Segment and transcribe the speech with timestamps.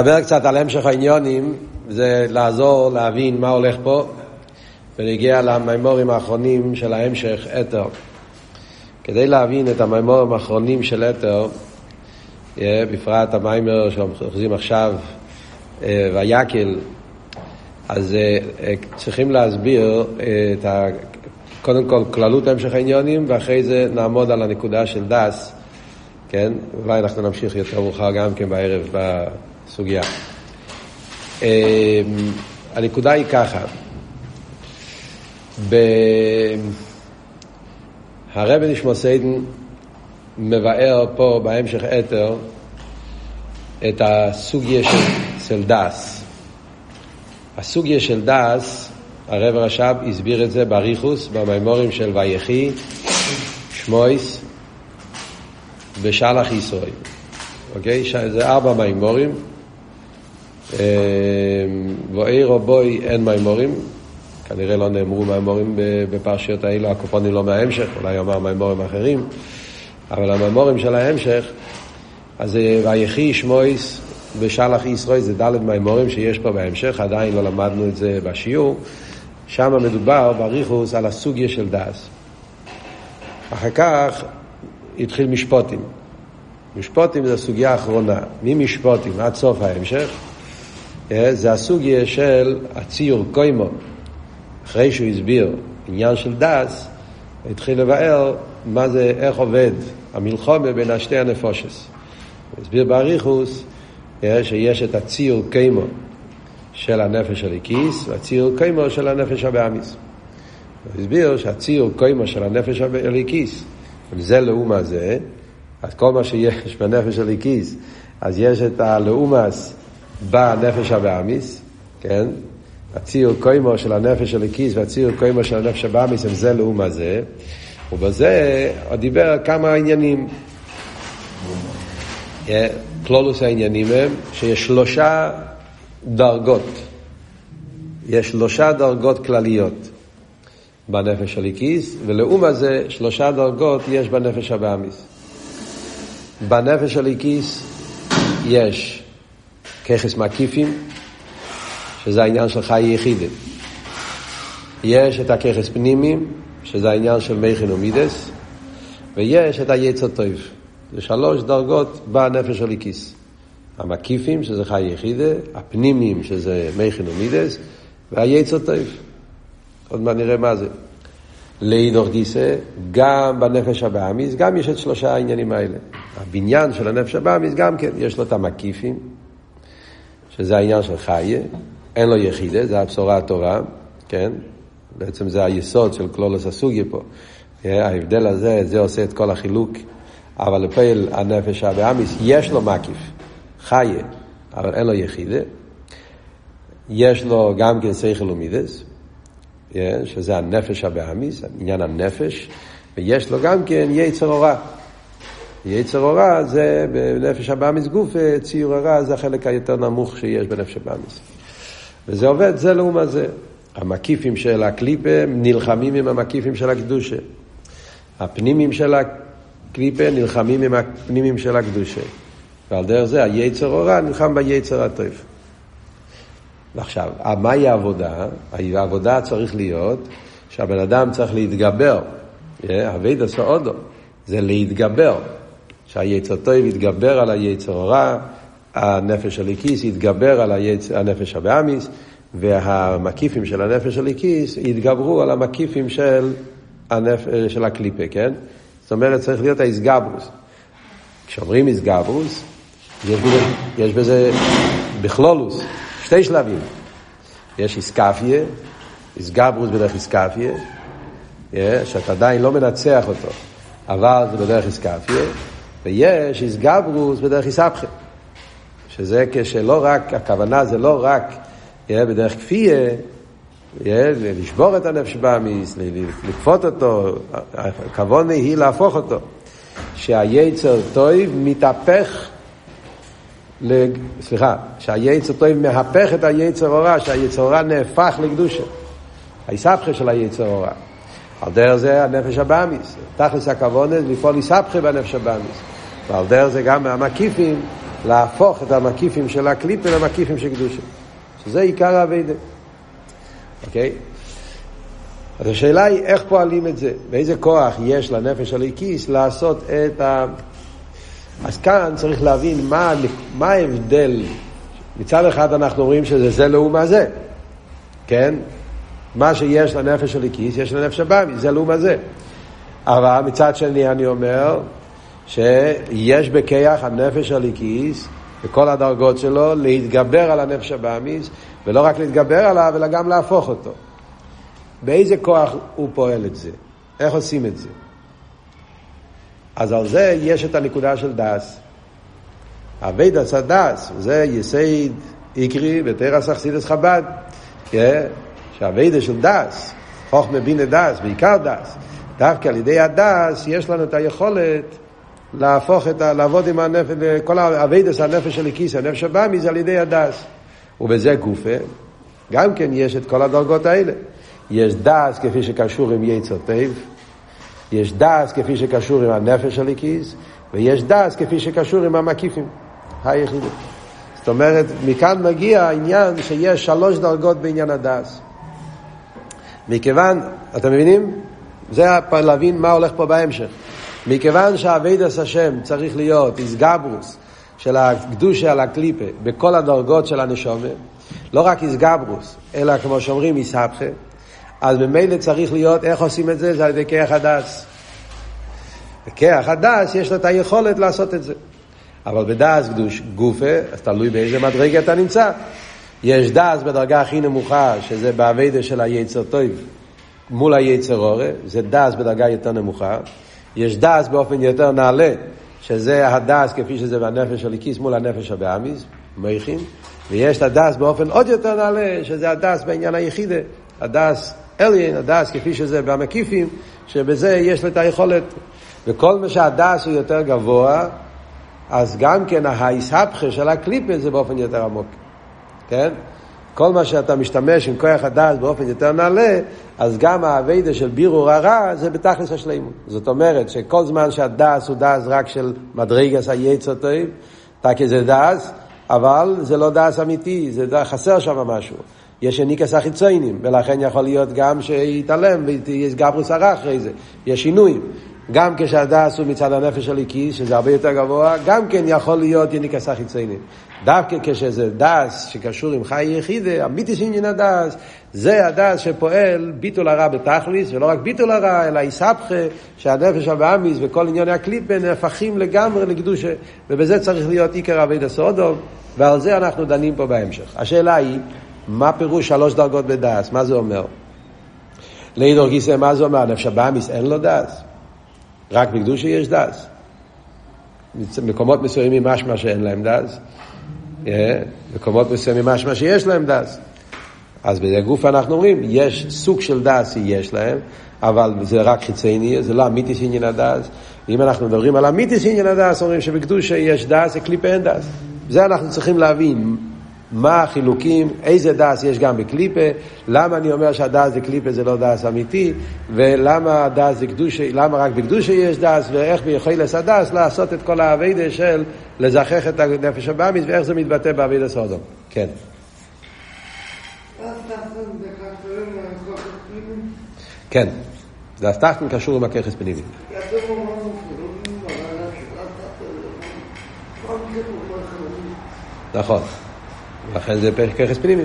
[0.00, 1.54] נדבר קצת על המשך העניונים,
[1.88, 4.06] זה לעזור להבין מה הולך פה,
[4.98, 7.84] ונגיע למימורים האחרונים של ההמשך, אתר.
[9.04, 11.46] כדי להבין את המימורים האחרונים של אתר,
[12.92, 14.94] בפרט המיימר שאנחנו חוזרים עכשיו,
[15.82, 16.78] אה, ויקל,
[17.88, 20.06] אז אה, אה, צריכים להסביר
[20.58, 20.86] את ה...
[21.62, 25.52] קודם כל כללות המשך העניונים, ואחרי זה נעמוד על הנקודה של דס,
[26.28, 26.52] כן?
[26.84, 28.94] אולי אנחנו נמשיך יותר מאוחר גם כן בערב.
[29.68, 30.02] סוגיה.
[31.42, 31.46] אמ,
[32.74, 33.60] הנקודה היא ככה,
[38.34, 39.34] הרבי נשמוסיידן
[40.38, 42.34] מבאר פה בהמשך אתר
[43.88, 44.96] את הסוגיה של,
[45.48, 46.24] של דס.
[47.56, 48.92] הסוגיה של דס,
[49.28, 52.70] הרב רש"ב הסביר את זה באריכוס, במימורים של ויחי,
[53.72, 54.40] שמויס
[56.02, 56.90] ושלח ישראל.
[57.76, 58.12] אוקיי?
[58.30, 59.34] זה ארבע מימורים.
[60.72, 60.78] אמ,
[62.14, 63.74] ואירו בוי אין מימורים,
[64.44, 65.78] כנראה לא נאמרו מימורים
[66.10, 69.26] בפרשיות האלו, הקופונים לא מההמשך, אולי אמר מימורים אחרים,
[70.10, 71.44] אבל המימורים של ההמשך,
[72.38, 74.00] אז ויחי שמויס
[74.38, 78.76] ושלח ישראל, זה ד' מימורים שיש פה בהמשך, עדיין לא למדנו את זה בשיעור,
[79.46, 82.08] שם מדובר בריחוס על הסוגיה של דס.
[83.52, 84.24] אחר כך
[84.98, 85.80] התחיל משפוטים.
[86.76, 88.18] משפוטים זה הסוגיה האחרונה.
[88.42, 90.10] ממשפוטים עד סוף ההמשך,
[91.10, 93.68] זה הסוגיה של הציור קוימו.
[94.64, 95.56] אחרי שהוא הסביר
[95.88, 96.88] עניין של דס,
[97.50, 99.70] התחיל לבאר מה זה, איך עובד
[100.14, 101.86] המלחומה בין השתי הנפושס.
[102.56, 103.64] הוא הסביר באריכוס
[104.24, 105.82] אה, שיש את הציור קוימו
[106.72, 109.96] של הנפש הליקיס והציור קוימו של הנפש הבאמיס.
[110.84, 113.64] הוא הסביר שהציור קוימו של הנפש הליקיס,
[114.18, 115.18] זה לאומה זה,
[115.82, 117.76] אז כל מה שיש בנפש הליקיס,
[118.20, 119.75] אז יש את הלאומס
[120.30, 121.62] בנפש הבאמיס,
[122.00, 122.26] כן?
[122.94, 127.22] הציור קוימו של הנפש של הליקיס והציור קוימו של הנפש הבאמיס הם זה לאום הזה,
[127.92, 130.28] ובזה הוא דיבר כמה עניינים.
[133.06, 135.30] כלולוס העניינים הם שיש שלושה
[136.04, 136.66] דרגות.
[138.08, 139.90] יש שלושה דרגות כלליות
[140.88, 145.02] בנפש הליקיס, ולאום הזה שלושה דרגות יש בנפש הבאמיס.
[146.48, 147.62] בנפש הליקיס
[148.46, 149.02] יש
[149.88, 150.74] ככס מקיפים,
[152.04, 153.30] שזה העניין של חיי יחידים.
[154.84, 156.26] יש את הככס פנימיים,
[156.64, 158.30] שזה העניין של מייכן ומידס,
[159.16, 160.26] ויש את היצר טוב.
[160.94, 163.14] זה שלוש דרגות בנפש הליקיס.
[163.78, 167.58] המקיפים, שזה חי יחידה, הפנימיים, שזה מייכן ומידס,
[168.12, 168.78] והיצר טוב.
[169.88, 170.68] עוד מעט נראה מה זה.
[171.60, 172.56] לאידוך גיסא,
[172.90, 175.76] גם בנפש הבאמיס, גם יש את שלושה העניינים האלה.
[176.16, 178.98] הבניין של הנפש הבאמיס, גם כן, יש לו את המקיפים,
[180.36, 181.40] שזה העניין של חיה,
[181.96, 183.60] אין לו יחידה, זה הבשורה הטובה,
[184.08, 184.32] כן?
[184.98, 187.02] בעצם זה היסוד של כלולוס הסוגיה פה.
[187.64, 189.70] ההבדל הזה, זה עושה את כל החילוק.
[190.38, 192.96] אבל לפעיל הנפש הבאמיס, יש לו מקיף,
[193.60, 194.04] חיה,
[194.54, 195.38] אבל אין לו יחידה.
[196.88, 198.84] יש לו גם כן שכל ומידס,
[200.04, 202.48] שזה הנפש הבאמיס, עניין הנפש,
[202.96, 204.54] ויש לו גם כן יצר הורא.
[205.66, 208.10] יצר הרע זה בנפש הבאמיס גוף,
[208.42, 211.20] ציור הרע זה החלק היותר נמוך שיש בנפש הבאמיס.
[212.08, 213.26] וזה עובד זה לעומת זה.
[213.74, 217.16] המקיפים של הקליפה נלחמים עם המקיפים של הקדושה.
[218.20, 222.00] הפנימים של הקליפה נלחמים עם הפנימים של הקדושה.
[222.70, 225.22] ועל דרך זה היצר הרע נלחם ביצר הטוב.
[226.74, 228.26] ועכשיו, מהי העבודה?
[228.52, 230.08] העבודה צריך להיות
[230.50, 232.00] שהבן אדם צריך להתגבר.
[232.70, 233.72] אבי דסו אודו,
[234.26, 235.18] זה להתגבר.
[235.88, 238.18] שהיצר טוב יתגבר על היצר הרע,
[238.74, 241.88] הנפש הליקיס יתגבר על היצר, הנפש הבאמיס,
[242.34, 246.32] והמקיפים של הנפש הליקיס יתגברו על המקיפים של,
[246.90, 247.20] הנפ...
[247.48, 248.32] של הקליפה, כן?
[248.82, 250.28] זאת אומרת, צריך להיות האיסגברוס.
[251.26, 252.44] כשאומרים איסגברוס,
[253.08, 253.40] יש בזה,
[253.78, 254.30] יש בזה
[255.02, 255.60] בכלולוס,
[256.04, 256.58] שתי שלבים.
[257.58, 258.44] יש איסקפיה,
[259.16, 260.52] איסגברוס בדרך איסקפיה,
[261.84, 263.28] שאתה עדיין לא מנצח אותו,
[263.88, 265.22] אבל זה בדרך איסקפיה,
[265.86, 267.86] ויש איסגברוס בדרך איסבכה.
[268.88, 271.32] שזה כשלא רק, הכוונה זה לא רק
[271.90, 272.90] בדרך כפייה,
[274.40, 275.76] לשבור את הנפש באמיס,
[276.28, 277.14] לכפות אותו,
[277.54, 279.18] הכוונה היא להפוך אותו.
[279.94, 282.28] שהייצר טוב מתהפך,
[283.60, 283.90] לג...
[284.20, 288.62] סליחה, שהייצר טוב מהפך את הייצר הורא, שהייצר הורא נהפך לקדושה.
[289.48, 290.70] האיסבכה של הייצר הורא.
[291.42, 292.96] על דרך זה הנפש הבאמיס.
[293.16, 295.75] תכלס הכוונה זה לפעול איסבכה בנפש הבאמיס.
[296.08, 297.60] ועל דרך זה גם המקיפים,
[298.06, 300.80] להפוך את המקיפים של הקליפה למקיפים של קדושה.
[301.44, 302.32] שזה עיקר האביידה.
[303.66, 303.92] אוקיי?
[305.40, 310.26] אז השאלה היא איך פועלים את זה, ואיזה כוח יש לנפש הליקיס לעשות את ה...
[311.44, 312.94] אז כאן צריך להבין מה,
[313.38, 314.22] מה ההבדל.
[315.00, 317.06] מצד אחד אנחנו רואים שזה זה לעומה זה,
[318.06, 318.34] כן?
[319.14, 321.96] מה שיש לנפש הליקיס, יש לנפש הבאמי, זה לעומה זה.
[322.86, 324.60] אבל מצד שני אני אומר
[325.26, 328.08] שיש בכיח הנפש הליקיס,
[328.44, 331.30] בכל הדרגות שלו, להתגבר על הנפש הבאמיס,
[331.66, 333.72] ולא רק להתגבר עליו, אלא גם להפוך אותו.
[334.82, 336.50] באיזה כוח הוא פועל את זה?
[337.00, 337.68] איך עושים את זה?
[339.56, 341.58] אז על זה יש את הנקודה של דס.
[342.82, 344.92] עבודת הדעת, זה יסוד
[345.34, 347.02] עיקרי בתורת החסידות חב"ד,
[347.70, 348.06] כן?
[348.58, 349.74] שהעבודה של דעת,
[350.10, 351.76] חוכמה בינה דעת, בעיקר דעת,
[352.18, 354.76] דווקא על ידי הדעת יש לנו את היכולת
[355.38, 356.12] להפוך את ה...
[356.12, 356.94] לעבוד עם הנפש,
[357.24, 360.24] כל העבודה הנפש האלוקית, הנפש הבהמית זה על ידי הדעת.
[360.80, 361.56] ובזה גופה,
[362.32, 363.92] גם כן יש את כל הדרגות האלה.
[364.50, 366.84] יש דעת כפי שקשור עם יצר טוב,
[367.72, 370.14] יש דעת כפי שקשור עם הנפש האלוקית,
[370.54, 372.46] ויש דעת כפי שקשור עם המקיפים,
[373.04, 373.50] היחידה.
[374.18, 378.20] זאת אומרת, מכאן מגיע העניין שיש שלוש דרגות בעניין הדעת.
[379.68, 380.20] מכיוון,
[380.56, 381.20] אתם מבינים?
[381.72, 383.48] זה להבין מה הולך פה בהמשך.
[384.06, 387.16] מכיוון שהעבודת השם צריך להיות התגברות
[387.58, 390.68] של הקדושה על הקליפה בכל הדרגות של הנשמה,
[391.32, 393.84] לא רק התגברות, אלא כמו שאומרים אתהפכא,
[394.60, 396.54] אז ממילא צריך להיות, איך עושים את זה?
[396.56, 397.66] זה על ידי כוח הדעת.
[399.06, 401.34] בכוח הדעת יש לו את היכולת לעשות את זה.
[402.06, 405.30] אבל בדעת קדושה גופא, אז תלוי באיזה מדרגה אתה נמצא.
[406.02, 409.42] יש דעת בדרגה הכי נמוכה, שזה בעבודה של היצר טוב,
[410.30, 412.98] מול היצר הרע, זה דעת בדרגה יותר נמוכה.
[413.56, 415.12] יש דעת באופן יותר נעלה,
[415.60, 418.84] שזה הדעת כפי שזה בנפש האלוקית מול הנפש הבהמית,
[419.16, 419.58] מוחין,
[420.10, 423.38] ויש את הדעת באופן עוד יותר נעלה, שזה הדעת בעניין היחידה,
[423.80, 426.48] הדעת עליון, הדעת כפי שזה במקיפים,
[426.86, 428.22] שבזה יש לו את היכולת.
[428.86, 430.88] וכל מה שהדעת הוא יותר גבוה,
[431.70, 434.86] אז גם כן האתהפכא של הקליפה זה באופן יותר עמוק.
[435.68, 435.90] כן?
[436.56, 439.40] כל מה שאתה משתמש עם כוח הדעת באופן יותר נעלה,
[439.78, 442.72] אז גם העבודה של בירור הרע זה בתכלית השלימות.
[442.86, 446.90] זאת אומרת שכל זמן שהדעת הוא דעת רק של מדרגת היצר טוב,
[447.60, 448.50] אוקיי זה דעת,
[448.90, 451.76] אבל זה לא דעת אמיתי, זה דעת, חסר שם משהו.
[452.22, 456.90] יש יניקת החיצונים, ולכן יכול להיות גם שיתעלם ויש התגברות הרע אחרי זה,
[457.26, 457.80] יש שינויים.
[458.32, 462.88] גם כשהדעת הוא מצד הנפש האלוקי, שזה הרבה יותר גבוה, גם כן יכול להיות יניקת
[462.88, 463.38] החיצונים.
[463.84, 467.76] דווקא כשזה דעת שקשור עם חיה יחידה, אמיתית עניין הדעת,
[468.12, 472.34] זה הדעת שפועל ביטול הרע בתכלית, ולא רק ביטול הרע, אלא אתהפכא,
[472.78, 476.32] שהנפש הבהמית וכל ענייני הקליפה נהפכים לגמרי לקדושה,
[476.70, 478.58] ובזה צריך להיות עיקר עבודת האדם,
[478.98, 480.52] ועל זה אנחנו דנים פה בהמשך.
[480.56, 481.18] השאלה היא,
[481.68, 483.32] מה פירוש שלוש דרגות בדס?
[483.32, 483.84] מה זה אומר?
[485.16, 486.18] לאידך גיסא, מה זה אומר?
[486.18, 487.62] הנפש הבהמית אין לו דס?
[488.52, 489.66] רק בקדושה יש דס.
[491.22, 493.18] מקומות מסוימים משמע שאין להם דס,
[494.74, 496.58] מקומות מסוימים משמע שיש להם דס.
[497.44, 500.58] אז בגוף אנחנו אומרים, יש סוג של דס יש להם,
[501.02, 503.68] אבל זה רק חיצוני, זה לא אמיתית עניין הדס.
[504.08, 507.88] אם אנחנו מדברים על אמיתית עניין הדס, אומרים שבקדושה יש דס, זה קליפה אין דס.
[508.30, 509.56] זה אנחנו צריכים להבין.
[510.12, 512.60] מה החילוקים, איזה דס יש גם בקליפה,
[513.08, 515.52] למה אני אומר שהדס זה קליפה זה לא דס אמיתי,
[515.94, 520.80] ולמה דס זה קדושה, למה רק בקדושה יש דס, ואיך ביכולת הדס לעשות את כל
[520.80, 521.64] העבודה של
[521.98, 524.80] לזכך את הנפש הבהמית, ואיך זה מתבטא בעבודת האדם.
[525.10, 525.26] כן.
[530.50, 530.68] כן,
[531.38, 532.82] זה תחתן קשור עם הככס פנימי.
[538.94, 539.22] נכון.
[540.14, 541.22] לכן זה ככס פנימי.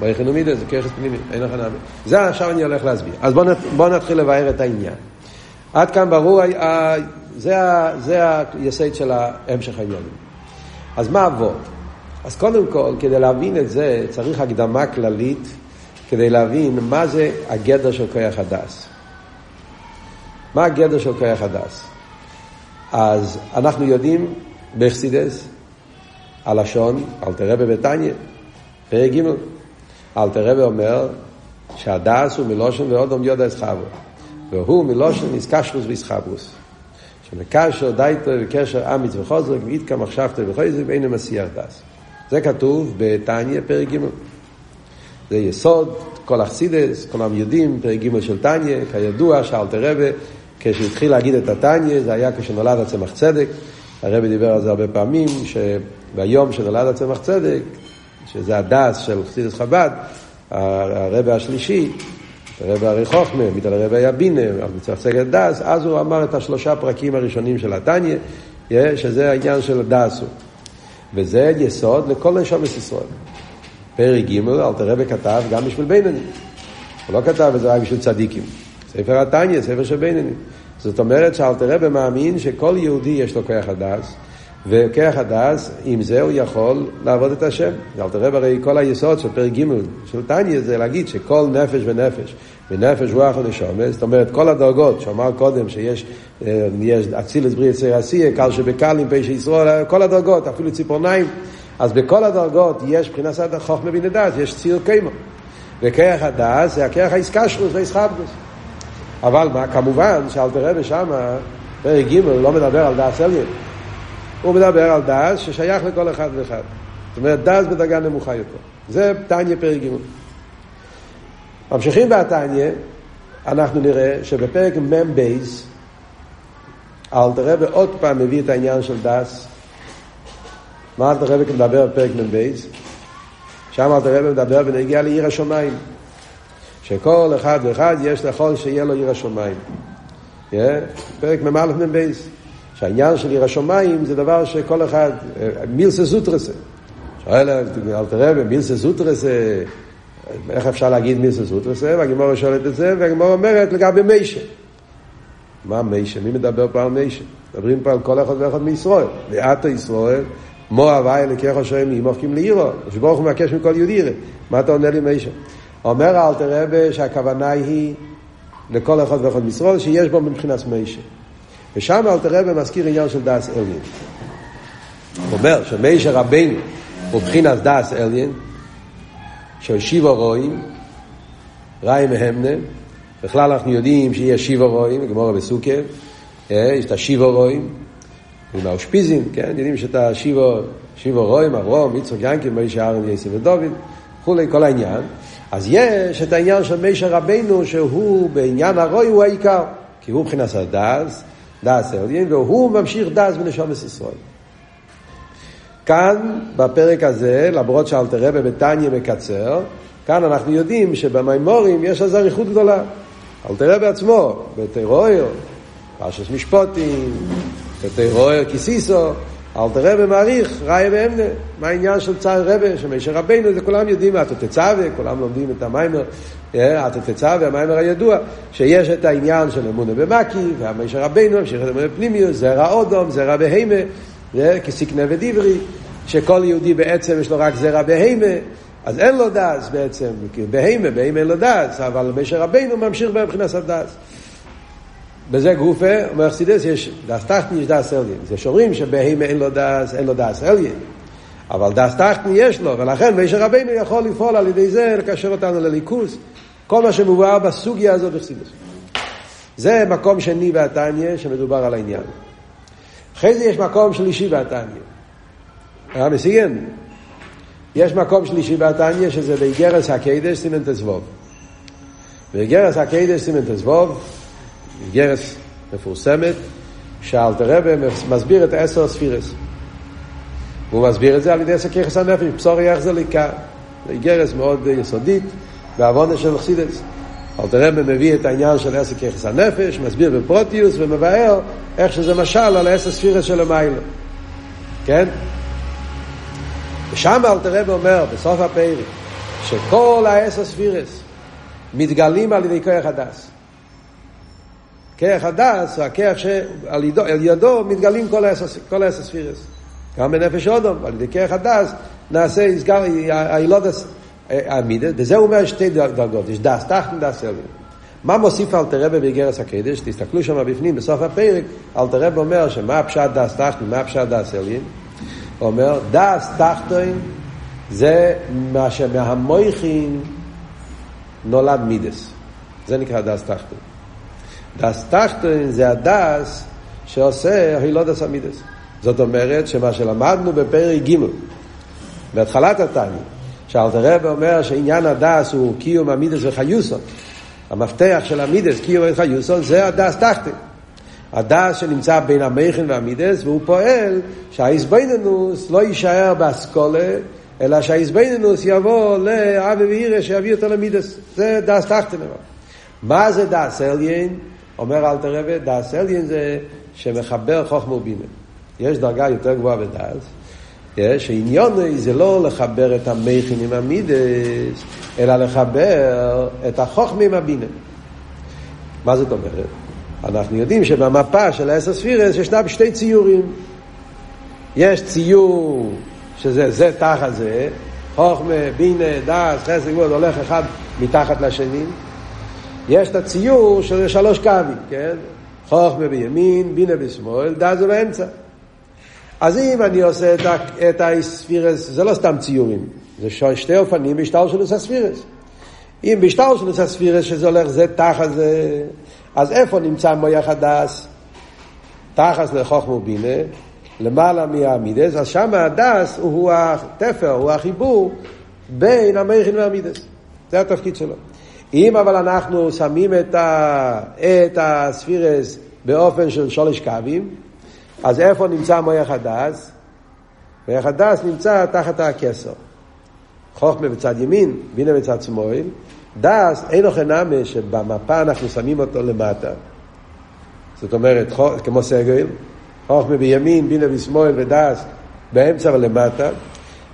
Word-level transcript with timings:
ביחד 0.00 0.28
ומידה 0.28 0.54
זה 0.54 0.64
ככס 0.64 0.90
פנימי, 0.96 1.16
אין 1.32 1.42
לך 1.42 1.50
נאמר. 1.50 1.68
זה 2.06 2.28
עכשיו 2.28 2.50
אני 2.50 2.62
הולך 2.62 2.84
להסביר. 2.84 3.14
אז 3.22 3.34
בואו 3.34 3.46
בוא 3.76 3.88
נתחיל 3.88 4.18
לבאר 4.18 4.50
את 4.50 4.60
העניין. 4.60 4.94
עד 5.72 5.90
כאן 5.90 6.10
ברור, 6.10 6.40
זה, 7.36 7.56
היסד 8.54 8.94
של 8.94 9.12
המשך 9.48 9.78
העניינים. 9.78 10.08
אז 10.96 11.08
מה 11.08 11.24
עבור? 11.24 11.54
אז 12.24 12.36
קודם 12.36 12.66
כל, 12.66 12.94
כדי 13.00 13.18
להבין 13.18 13.56
את 13.56 13.70
זה, 13.70 14.06
צריך 14.10 14.40
הקדמה 14.40 14.86
כללית 14.86 15.48
כדי 16.08 16.30
להבין 16.30 16.78
מה 16.82 17.06
זה 17.06 17.30
הגדר 17.48 17.92
של 17.92 18.06
כוח 18.12 18.38
הדס. 18.38 18.86
מה 20.54 20.64
הגדר 20.64 20.98
של 20.98 21.12
כוח 21.12 21.42
הדס? 21.42 21.84
אז 22.92 23.38
אנחנו 23.56 23.84
יודעים 23.84 24.34
בחסידות, 24.74 25.48
הלשון, 26.44 27.04
אלטער 27.26 27.52
רבי 27.52 27.66
בתניא, 27.66 28.12
פרק 28.90 29.12
ג', 29.12 29.22
אלטער 30.16 30.50
רבי 30.50 30.62
אומר 30.62 31.08
שהדס 31.76 32.36
הוא 32.38 32.46
מלשון 32.46 32.92
והאדם 32.92 33.24
ידע 33.24 33.46
את 33.46 33.59
חוה, 33.59 33.84
והוא 34.50 34.84
מלשון 34.84 35.34
התקשרות 35.34 35.84
והתחברות. 35.86 36.50
שמקשר 37.30 37.90
דעתו 37.90 38.30
בקשר 38.40 38.94
אמיץ 38.94 39.12
וחזק, 39.16 39.56
ויתקע 39.64 39.96
מחשבתו 39.96 40.42
בחוזק, 40.48 40.82
ואינו 40.86 41.08
מסיח 41.08 41.48
דס. 41.54 41.82
זה 42.30 42.40
כתוב 42.40 42.94
בתניא 42.96 43.60
פרק 43.66 43.88
ג'. 43.92 43.98
זה 45.30 45.36
יסוד, 45.36 45.96
כל 46.24 46.42
אכסידס, 46.42 47.06
כולם 47.12 47.34
יודעים, 47.34 47.78
פרק 47.82 47.98
ג' 48.00 48.20
של 48.20 48.42
תניא, 48.42 48.76
כידוע 48.92 49.44
שאלתר 49.44 49.90
רבי, 49.90 50.10
כשהתחיל 50.60 51.10
להגיד 51.10 51.34
את 51.34 51.48
התניא, 51.48 52.00
זה 52.00 52.12
היה 52.12 52.30
כשנולד 52.32 52.78
הצמח 52.78 53.12
צדק, 53.12 53.46
הרבי 54.02 54.28
דיבר 54.28 54.52
על 54.52 54.60
זה 54.60 54.70
הרבה 54.70 54.88
פעמים, 54.88 55.28
שביום 55.44 56.52
שנולד 56.52 56.86
הצמח 56.86 57.18
צדק, 57.18 57.60
שזה 58.32 58.58
הדס 58.58 58.96
של 58.96 59.24
חסידס 59.24 59.54
חב"ד, 59.54 59.90
הרבי 60.50 61.32
השלישי, 61.32 61.92
הרבי 62.60 62.86
הרי 62.86 63.04
חוכמה, 63.04 63.50
מיטל 63.54 63.72
הרבי 63.72 64.00
יבינה, 64.00 64.66
מצח 64.76 64.94
צדק 64.94 65.14
דס, 65.30 65.62
אז 65.62 65.86
הוא 65.86 66.00
אמר 66.00 66.24
את 66.24 66.34
השלושה 66.34 66.76
פרקים 66.76 67.14
הראשונים 67.14 67.58
של 67.58 67.72
התניא, 67.72 68.16
שזה 68.96 69.30
העניין 69.30 69.62
של 69.62 69.82
דס 69.88 70.20
הוא. 70.20 70.28
וזה 71.14 71.52
יסוד 71.58 72.08
לכל 72.08 72.40
נשומת 72.40 72.68
ישראל. 72.76 73.06
פרק 73.96 74.24
ג' 74.24 74.48
אלתר 74.48 74.88
רבי 74.88 75.06
כתב 75.06 75.42
גם 75.50 75.64
בשביל 75.64 75.86
בינוני. 75.86 76.18
הוא 77.06 77.14
לא 77.14 77.20
כתב 77.26 77.52
את 77.54 77.60
זה 77.60 77.74
רק 77.74 77.82
בשביל 77.82 78.00
צדיקים. 78.00 78.42
ספר 78.92 79.18
התניא, 79.18 79.62
ספר 79.62 79.84
של 79.84 79.96
בינוני. 79.96 80.30
זאת 80.84 80.98
אומרת 80.98 81.34
שאלתר 81.34 81.74
רבי 81.74 81.88
מאמין 81.88 82.38
שכל 82.38 82.74
יהודי 82.78 83.10
יש 83.10 83.36
לו 83.36 83.46
כוח 83.46 83.68
הדס, 83.68 84.14
וכוח 84.66 85.16
הדס, 85.16 85.70
עם 85.84 86.02
זה 86.02 86.20
הוא 86.20 86.32
יכול 86.34 86.86
לעבוד 87.04 87.32
את 87.32 87.42
השם. 87.42 87.70
אלתר 88.00 88.18
רבי 88.24 88.36
הרי 88.36 88.58
כל 88.64 88.78
היסוד 88.78 89.18
של 89.18 89.28
פרק 89.34 89.52
ג' 89.52 89.64
של 90.06 90.22
תניא 90.26 90.60
זה 90.60 90.78
להגיד 90.78 91.08
שכל 91.08 91.46
נפש 91.52 91.80
ונפש, 91.84 92.34
ונפש 92.70 93.12
רוח 93.12 93.36
ונשומת, 93.36 93.92
זאת 93.92 94.02
אומרת 94.02 94.30
כל 94.30 94.48
הדרגות 94.48 95.00
שאמר 95.00 95.32
קודם 95.36 95.68
שיש 95.68 96.06
אה, 96.46 96.68
יש 96.80 97.06
אצילס 97.06 97.54
בריא 97.54 97.70
יצר 97.70 97.94
עשייה, 97.94 98.36
קל 98.36 98.50
שבקלים, 98.50 99.06
פשע 99.10 99.32
ישראל, 99.32 99.84
כל 99.84 100.02
הדרגות, 100.02 100.48
אפילו 100.48 100.72
ציפורניים, 100.72 101.26
אז 101.78 101.92
בכל 101.92 102.24
הדרגות 102.24 102.82
יש 102.88 103.08
מבחינת 103.08 103.34
חוכמה 103.58 103.90
בנדס, 103.90 104.32
יש 104.38 104.54
ציר 104.54 104.78
קיימו. 104.84 105.10
וכרך 105.82 106.22
הדס 106.22 106.74
זה 106.74 106.84
הכרך 106.84 107.12
האיסקשרוס 107.12 107.72
והאיסחבדוס. 107.72 108.43
אבל 109.24 109.48
מה, 109.52 109.66
כמובן 109.66 110.20
שאלתר 110.30 110.70
רבי 110.70 110.84
שמה, 110.84 111.36
פרק 111.82 112.06
ג' 112.06 112.18
לא 112.26 112.52
מדבר 112.52 112.86
על 112.86 112.94
דס 112.96 113.20
עליין. 113.20 113.46
הוא 114.42 114.54
מדבר 114.54 114.90
על 114.90 115.02
דס 115.06 115.38
ששייך 115.38 115.84
לכל 115.84 116.10
אחד 116.10 116.28
ואחד. 116.34 116.62
זאת 117.08 117.18
אומרת, 117.18 117.44
דס 117.44 117.66
בדרגה 117.66 118.00
נמוכה 118.00 118.34
יותר. 118.34 118.56
זה 118.88 119.12
תניא 119.26 119.56
פרק 119.60 119.82
ג'. 119.82 119.88
ממשיכים 121.72 122.08
בתניא, 122.08 122.70
אנחנו 123.46 123.80
נראה 123.80 124.18
שבפרק 124.22 124.76
מ"ב, 124.76 125.66
אלטער 127.12 127.52
רבי 127.52 127.64
עוד 127.72 127.96
פעם 128.00 128.18
מביא 128.18 128.42
את 128.42 128.48
העניין 128.48 128.82
של 128.82 128.96
דס. 129.02 129.46
מה 130.98 131.12
אלטער 131.12 131.26
רבי 131.26 131.52
מדבר 131.52 131.86
בפרק 131.86 132.10
מ"ב? 132.16 132.66
שם 133.70 133.92
אלתר 133.92 134.18
רבי 134.18 134.28
מדבר 134.28 134.62
בנוגע 134.62 135.02
ליראת 135.02 135.26
שמיים. 135.26 135.74
שכל 136.84 137.32
אחד 137.36 137.60
ואחד 137.62 137.96
יש 138.02 138.24
יכול 138.24 138.56
שיהיה 138.56 138.84
לו 138.84 138.94
יראת 138.94 139.10
שמיים. 139.10 139.56
פרק 141.20 141.42
מ"א 141.42 141.66
מ"ב. 141.66 142.10
שהעניין 142.74 143.16
של 143.16 143.30
יראת 143.30 143.44
שמיים 143.44 144.04
זה 144.04 144.14
דבר 144.14 144.44
שכל 144.44 144.84
אחד, 144.84 145.10
מילתא 145.68 146.04
זוטרתא. 146.04 146.52
שואל 147.24 147.50
אלתר 147.50 148.30
רבי, 148.30 148.44
מילסה 148.44 148.74
זוטרסה, 148.74 149.62
איך 150.50 150.66
אפשר 150.66 150.90
להגיד 150.90 151.18
מילסה 151.18 151.44
זוטרסה? 151.44 151.94
והגימורה 151.98 152.36
שואלת 152.36 152.66
את 152.66 152.76
זה, 152.76 152.94
והגימורה 152.98 153.32
אומרת 153.32 153.72
לגבי 153.72 154.02
מיישה. 154.02 154.40
מה 155.64 155.82
מיישה? 155.82 156.20
מי 156.20 156.30
מדבר 156.30 156.66
פה 156.72 156.82
על 156.82 156.90
מיישה? 156.90 157.24
מדברים 157.54 157.80
פה 157.80 157.92
על 157.92 157.98
כל 158.02 158.22
אחד 158.22 158.34
ואחד 158.38 158.62
מישראל. 158.62 159.06
ואתה 159.30 159.68
ישראל, 159.68 160.22
מו 160.70 160.90
הוואי 160.90 161.26
לקח 161.26 161.56
השם 161.56 161.90
ממוחקים 161.90 162.34
לעירו. 162.34 162.70
שברוך 162.94 163.18
הוא 163.18 163.26
מבקש 163.26 163.52
מכל 163.52 163.72
יהודי 163.76 164.02
מה 164.50 164.60
אתה 164.60 164.72
עונה 164.72 164.90
לי 164.90 165.00
מיישה? 165.00 165.30
אומר 165.84 166.28
אלתר 166.28 166.62
רבי 166.62 166.92
שהכוונה 166.92 167.50
היא 167.50 167.94
לכל 168.70 169.02
אחד 169.02 169.24
ואחד 169.24 169.44
מישראל 169.44 169.78
שיש 169.78 170.08
בו 170.08 170.20
מבחינת 170.20 170.66
מיישה. 170.66 171.00
ושם 171.76 172.04
אלתר 172.08 172.38
רבי 172.38 172.60
מזכיר 172.60 172.86
עניין 172.86 173.08
של 173.08 173.22
דאס 173.22 173.48
אליין. 173.48 173.78
הוא 175.16 175.38
אומר 175.38 175.64
שמיישה 175.64 176.10
רבינו 176.10 176.58
הוא 177.10 177.20
מבחינת 177.22 177.62
דאס 177.62 177.92
אליין, 177.92 178.32
של 179.60 179.80
שיבו 179.80 180.14
רואים, 180.14 180.62
ראי 181.82 182.06
מהמנה, 182.06 182.48
בכלל 183.22 183.52
אנחנו 183.52 183.72
יודעים 183.72 184.14
שיש 184.14 184.46
שיבו 184.46 184.68
רואים, 184.68 185.06
גמורה 185.06 185.32
בסוכה, 185.32 185.70
יש 186.50 186.84
את 186.84 186.92
השיבו 186.92 187.32
רואים, 187.32 187.68
עם 188.54 188.66
האושפיזין, 188.66 189.24
כן, 189.32 189.48
יודעים 189.48 189.76
שאת 189.76 189.94
השיבו, 189.94 190.58
שיבו 190.96 191.26
רואים, 191.26 191.54
אברום, 191.54 191.96
יצחק 191.96 192.16
ינקי, 192.20 192.50
מיישה 192.50 192.88
ארן, 192.88 193.08
יסי 193.08 193.28
ודוד, 193.32 193.60
וכולי, 194.20 194.46
כל 194.50 194.62
העניין. 194.62 195.00
אז 195.52 195.66
יש 195.70 196.22
את 196.22 196.32
העניין 196.32 196.64
של 196.64 196.80
מישר 196.80 197.08
רבנו 197.08 197.66
שהוא 197.66 198.30
בעניין 198.30 198.78
הרוי 198.78 199.06
הוא 199.06 199.22
העיקר, 199.22 199.64
כי 200.00 200.10
הוא 200.10 200.24
מבחינת 200.24 200.48
הדס, 200.54 201.22
דס 201.64 201.94
אלדין, 201.94 202.32
והוא 202.32 202.70
ממשיך 202.70 203.08
דס 203.14 203.36
בנשומת 203.36 203.76
ישראל. 203.86 204.14
כאן, 205.86 206.40
בפרק 206.56 207.02
הזה, 207.02 207.50
למרות 207.52 207.86
שאלתר 207.86 208.28
רבי 208.28 208.42
בתניא 208.42 208.90
מקצר, 208.90 209.60
כאן 210.06 210.24
אנחנו 210.24 210.52
יודעים 210.52 210.94
שבמימורים 210.94 211.84
יש 211.84 212.02
לזה 212.02 212.18
אריכות 212.18 212.48
גדולה. 212.48 212.82
אלתר 213.50 213.74
רבי 213.74 213.86
עצמו, 213.86 214.42
בטרויר, 214.58 215.26
פרשס 215.98 216.30
משפוטים, 216.30 217.12
בטרויר 217.84 218.44
כיסיסו, 218.44 219.10
אלתר 219.56 219.92
רבי 219.92 220.06
מעריך, 220.06 220.60
ראי 220.64 220.88
ואמנה, 220.92 221.22
מה 221.60 221.68
העניין 221.68 222.00
של 222.00 222.18
צער 222.18 222.42
רבי, 222.48 222.78
שמשה 222.78 223.12
רבינו, 223.12 223.52
זה 223.52 223.60
כולם 223.60 223.88
יודעים, 223.88 224.16
אתה 224.16 224.34
תצווה, 224.34 224.90
כולם 224.96 225.20
לומדים 225.20 225.54
את 225.56 225.62
המיימר, 225.62 226.02
אתה 226.50 227.00
תצווה, 227.06 227.46
המיימר 227.46 227.76
הידוע, 227.76 228.18
שיש 228.52 228.88
את 228.88 229.04
העניין 229.04 229.50
של 229.50 229.68
אמונה 229.68 229.94
במקי, 229.94 230.48
והמשה 230.58 231.04
רבינו, 231.04 231.38
המשיך 231.38 231.62
את 231.62 231.68
אמונה 231.68 231.86
פנימיוס, 231.96 232.36
זרע 232.36 232.72
אודום, 232.72 233.10
זרע 233.10 233.36
בהימה, 233.36 233.74
כסיקנה 234.64 235.02
ודברי, 235.08 235.58
שכל 236.06 236.42
יהודי 236.44 236.74
בעצם 236.74 237.20
יש 237.20 237.30
לו 237.30 237.38
רק 237.38 237.54
זרע 237.54 237.82
בהימה, 237.82 238.26
אז 238.84 238.98
אין 238.98 239.16
לו 239.16 239.28
דס 239.30 239.68
בעצם, 239.72 240.10
בהימה, 240.50 240.90
בהימה 240.90 241.20
אין 241.20 241.28
לו 241.28 241.36
דס, 241.36 241.80
אבל 241.80 242.12
משה 242.16 242.38
רבינו 242.38 242.76
ממשיך 242.76 243.10
מבחינת 243.14 243.54
הדס. 243.54 243.96
בזה 245.30 245.54
גופה, 245.54 246.06
אומר 246.10 246.30
חסידס, 246.30 246.64
יש 246.64 246.90
דס 247.06 247.24
תחתני, 247.24 247.60
יש 247.60 247.66
דס 247.66 247.92
אליין. 247.92 248.18
זה 248.28 248.36
שאומרים 248.36 248.74
שבהימה 248.74 249.24
אין 249.24 249.38
לו 249.38 249.50
דס, 249.50 249.94
אין 249.94 250.06
לו 250.06 250.14
דס 250.14 250.42
אליין. 250.42 250.74
אבל 251.50 251.72
דס 251.72 251.94
תחתני 251.96 252.38
יש 252.38 252.60
לו, 252.60 252.78
ולכן 252.78 253.14
מישר 253.14 253.42
רבינו 253.42 253.70
יכול 253.72 254.04
לפעול 254.04 254.36
על 254.36 254.46
ידי 254.46 254.70
זה, 254.70 254.96
לקשר 254.98 255.28
אותנו 255.28 255.60
לליכוס. 255.60 256.16
כל 256.66 256.82
מה 256.82 256.92
שמובא 256.92 257.38
בסוגיה 257.38 257.92
הזאת 257.92 258.12
בחסידות. 258.12 258.48
זה 259.56 259.84
מקום 259.88 260.20
שני 260.20 260.50
בתניא 260.54 261.16
שמדובר 261.16 261.64
על 261.64 261.74
העניין. 261.74 262.02
אחרי 263.16 263.34
זה 263.34 263.44
יש 263.44 263.58
מקום 263.58 263.92
שלישי 263.92 264.28
והתניא. 264.28 264.82
היה 265.94 266.08
מסיגן? 266.08 266.58
יש 267.74 267.92
מקום 267.92 268.26
שלישי 268.26 268.56
בתניא 268.56 269.10
שזה 269.10 269.36
באיגרת 269.36 269.90
הקודש 269.90 270.38
סימן 270.38 270.62
ט"ו. 270.64 271.02
באיגרת 272.34 272.76
הקודש 272.76 273.20
סימן 273.20 273.40
ט"ו 273.40 274.00
איגרת 274.86 275.34
מפורסמת, 275.74 276.34
שאלטער 277.02 277.56
רבי 277.56 277.70
מסביר 278.08 278.44
את 278.44 278.52
עשר 278.52 278.84
הספירות. 278.84 279.34
והוא 280.70 280.88
מסביר 280.88 281.16
את 281.16 281.22
זה 281.22 281.32
על 281.32 281.40
ידי 281.40 281.58
סככס 281.58 281.96
הנפש, 281.96 282.26
בשור 282.36 282.60
יחזר 282.60 282.92
ליקה. 282.92 283.30
איגרת 283.90 284.32
מאוד 284.34 284.66
יסודית, 284.66 285.22
בהבנה 285.78 286.16
של 286.16 286.38
חסידות. 286.38 286.82
אלטער 287.40 287.68
רבי 287.68 287.82
מביא 287.82 288.14
את 288.14 288.24
העניין 288.24 288.58
של 288.58 288.76
עשר 288.76 288.94
כוחות 288.94 289.24
הנפש, 289.24 289.78
מסביר 289.78 290.10
בפרטיות 290.10 290.74
ומבאר 290.78 291.40
איך 291.78 291.92
שזה 291.92 292.14
משל 292.14 292.38
על 292.38 292.68
עשר 292.68 292.90
ספירות 292.90 293.24
של 293.24 293.40
מעלה. 293.40 293.82
כן? 294.86 295.08
ושם 296.92 297.22
אלטער 297.24 297.60
רבי 297.60 297.72
אומר, 297.72 298.04
בסוף 298.14 298.40
הפרק, 298.40 298.84
שכל 299.44 300.04
העשר 300.08 300.44
ספירות 300.44 301.00
מתגלים 301.74 302.32
על 302.32 302.44
ידי 302.44 302.60
כוח 302.62 302.86
הדס. 302.86 303.33
כוח 305.04 305.24
הדס, 305.24 305.78
הכוח 305.78 306.18
שעל 306.18 306.84
ידו, 306.84 307.02
ידו 307.08 307.64
מתגלים 307.64 308.08
כל 308.68 308.82
העשר 308.82 309.02
ספירות. 309.02 309.38
גם 309.98 310.12
בנפש 310.12 310.48
אודום, 310.48 310.76
על 310.84 310.94
ידי 310.94 311.08
כרך 311.08 311.32
הדס 311.32 311.72
נעשה, 312.10 312.42
יסגר, 312.42 312.82
הילודס, 313.10 313.86
המידס, 314.30 314.92
וזה 314.96 315.16
הוא 315.16 315.26
אומר 315.26 315.44
שתי 315.44 315.70
דרגות, 315.70 316.28
יש 316.28 316.38
דס 316.38 316.64
תחתן, 316.64 316.98
דס 317.00 317.24
אלווין. 317.24 317.46
מה 318.04 318.18
מוסיף 318.18 318.54
אל 318.54 318.64
תרבה 318.64 319.00
באיגרס 319.00 319.40
הקדש? 319.40 319.80
תסתכלו 319.80 320.22
שם 320.22 320.44
בפנים, 320.46 320.76
בסוף 320.76 321.02
הפרק, 321.02 321.44
אל 321.76 321.86
תרבה 321.90 322.20
אומר 322.20 322.48
שמה 322.48 322.78
הפשט 322.78 323.10
דס 323.14 323.32
תחתן, 323.36 323.64
מה 323.70 323.80
הפשט 323.80 324.08
דס 324.08 324.34
אלווין? 324.34 324.62
הוא 325.38 325.46
אומר, 325.46 325.80
דס 325.90 326.28
תחתן 326.38 326.92
זה 327.70 328.14
מה 328.52 328.70
שמהמויכין 328.70 330.00
נולד 331.24 331.60
מידס. 331.60 332.10
זה 332.66 332.78
נקרא 332.78 333.00
דס 333.00 333.22
תחתן. 333.22 333.73
דס 334.60 334.84
תחתון 334.90 335.50
זה 335.50 335.70
הדס 335.70 336.44
שעושה 336.86 337.58
הולדת 337.58 338.02
המידות. 338.02 338.36
זאת 338.82 339.00
אומרת 339.00 339.48
שמה 339.48 339.72
שלמדנו 339.72 340.32
בפרק 340.32 340.82
ג' 340.82 340.96
בהתחלת 342.14 342.60
התניא, 342.60 343.02
שאלטער 343.48 343.94
רבי 343.94 344.06
אומר 344.06 344.42
שעניין 344.42 344.86
הדס 344.86 345.32
הוא 345.32 345.54
קיום 345.58 345.90
המידות 345.90 346.18
וחיותן. 346.22 346.80
המפתח 347.50 348.02
של 348.04 348.20
המידות, 348.20 348.60
קיום 348.60 348.84
וחיותן, 348.88 349.42
זה 349.42 349.66
הדס 349.66 349.96
תחתון. 349.96 350.32
הדס 351.12 351.56
שנמצא 351.56 352.00
בין 352.00 352.22
המוחין 352.22 352.64
והמידות, 352.68 353.24
והוא 353.24 353.40
פועל 353.44 354.00
שההתבוננות 354.30 355.50
לא 355.50 355.62
יישאר 355.62 356.14
בהשכלה, 356.14 356.96
אלא 357.40 357.60
שההתבוננות 357.60 358.40
יבוא 358.44 358.98
לאהבה 358.98 359.64
ויראה 359.64 360.00
שיביא 360.00 360.34
אותו 360.34 360.48
למידות. 360.48 360.96
זה 361.16 361.40
דס 361.46 361.64
תחתון. 361.66 362.06
מה 362.82 363.12
זה 363.12 363.24
דס 363.26 363.60
אליין? 363.60 364.18
אומר 364.58 364.90
אל 364.90 364.96
תרבה, 364.96 365.38
דס 365.38 365.74
אליין 365.74 366.06
זה 366.06 366.38
שמחבר 366.74 367.46
חוכמה 367.48 367.74
ובינה. 367.74 368.04
יש 368.60 368.78
דרגה 368.78 369.08
יותר 369.08 369.34
גבוהה 369.34 369.56
בדס, 369.56 370.04
שעניון 370.98 371.76
זה 371.76 371.92
לא 371.92 372.22
לחבר 372.22 372.76
את 372.76 372.88
המכין 372.88 373.40
עם 373.40 373.52
המידס, 373.52 374.64
אלא 374.98 375.16
לחבר 375.16 376.28
את 376.48 376.58
החוכמה 376.58 377.02
עם 377.02 377.14
הבינה. 377.14 377.46
מה 378.84 378.96
זאת 378.96 379.12
אומרת? 379.12 379.46
אנחנו 380.04 380.36
יודעים 380.36 380.64
שבמפה 380.64 381.32
של 381.32 381.50
העשר 381.50 381.74
ספירס 381.74 382.16
ישנם 382.16 382.48
שתי 382.48 382.72
ציורים. 382.72 383.22
יש 384.56 384.82
ציור 384.82 385.72
שזה 386.18 386.50
זה 386.50 386.72
תחת 386.78 387.14
זה, 387.14 387.48
חוכמה, 387.94 388.34
בינה, 388.56 389.38
חסד, 389.42 389.70
גבול, 389.70 389.92
הולך 389.92 390.18
אחד 390.18 390.42
מתחת 390.80 391.20
לשני. 391.20 391.64
יש 392.68 392.88
את 392.88 392.94
הציור 392.94 393.62
של 393.62 393.88
שלוש 393.88 394.18
קווים, 394.18 394.56
כן? 394.70 394.96
חוכמה 395.48 395.88
בימין, 395.88 396.54
בינה 396.54 396.76
בשמאל, 396.76 397.34
דס 397.34 397.58
זה 397.58 397.66
באמצע. 397.66 398.06
אז 399.20 399.38
אם 399.38 399.62
אני 399.62 399.82
עושה 399.82 400.14
את, 400.14 400.20
את 400.68 400.80
הספירס, 400.80 401.70
זה 401.70 401.84
לא 401.84 401.94
סתם 401.94 402.16
ציורים, 402.18 402.66
זה 403.00 403.10
שתי 403.36 403.56
אופנים 403.56 403.96
בשטר 403.96 404.28
של 404.28 404.42
הספירס. 404.42 405.02
אם 405.84 405.98
בשטר 406.00 406.36
של 406.36 406.62
הספירס 406.62 407.04
שזה 407.04 407.26
הולך 407.26 407.46
זה 407.46 407.66
תחת 407.76 408.10
זה, 408.14 408.62
אז 409.16 409.32
איפה 409.32 409.60
נמצא 409.60 409.94
מויח 409.94 410.28
הדס? 410.28 410.86
תחס 411.94 412.32
לחוכמה 412.32 412.74
ובינה, 412.74 413.22
למעלה 413.80 414.26
מהמידות, 414.26 414.96
אז 414.96 415.08
שם 415.08 415.34
הדס 415.34 415.98
הוא 416.00 416.32
התפר, 416.32 417.10
הוא 417.10 417.30
החיבור 417.30 417.92
בין 418.48 418.96
המוחין 418.96 419.36
והמידות. 419.36 419.80
זה 420.30 420.40
התפקיד 420.40 420.76
שלו. 420.76 420.94
אם 421.54 421.76
אבל 421.76 421.96
אנחנו 421.96 422.52
שמים 422.52 422.94
את, 422.94 423.14
ה, 423.14 423.80
את 423.96 424.38
הספירות 424.40 425.38
באופן 425.64 426.10
של 426.10 426.28
שלוש 426.28 426.60
קווים, 426.60 427.08
אז 427.84 428.00
איפה 428.00 428.28
נמצא 428.28 428.60
מוח 428.60 428.90
הדס? 428.90 429.50
מוח 430.48 430.66
הדס 430.66 431.04
נמצא 431.04 431.46
תחת 431.46 431.80
הכתר. 431.80 432.32
חוכמה 433.34 433.68
בצד 433.68 434.00
ימין, 434.00 434.36
בינה 434.54 434.72
בצד 434.72 435.02
שמאל, 435.02 435.42
דס 436.00 436.44
אין 436.50 436.66
הכי 436.66 436.84
נמי 436.84 437.24
שבמפה 437.24 438.02
אנחנו 438.02 438.28
שמים 438.28 438.60
אותו 438.60 438.82
למטה. 438.82 439.30
זאת 440.60 440.72
אומרת, 440.72 441.12
כמו 441.44 441.62
סגול, 441.62 442.06
חוכמה 442.66 442.96
בימין, 442.96 443.48
בינה 443.48 443.68
בשמאל 443.68 444.12
ודס 444.16 444.64
באמצע 445.12 445.52
ולמטה. 445.52 446.10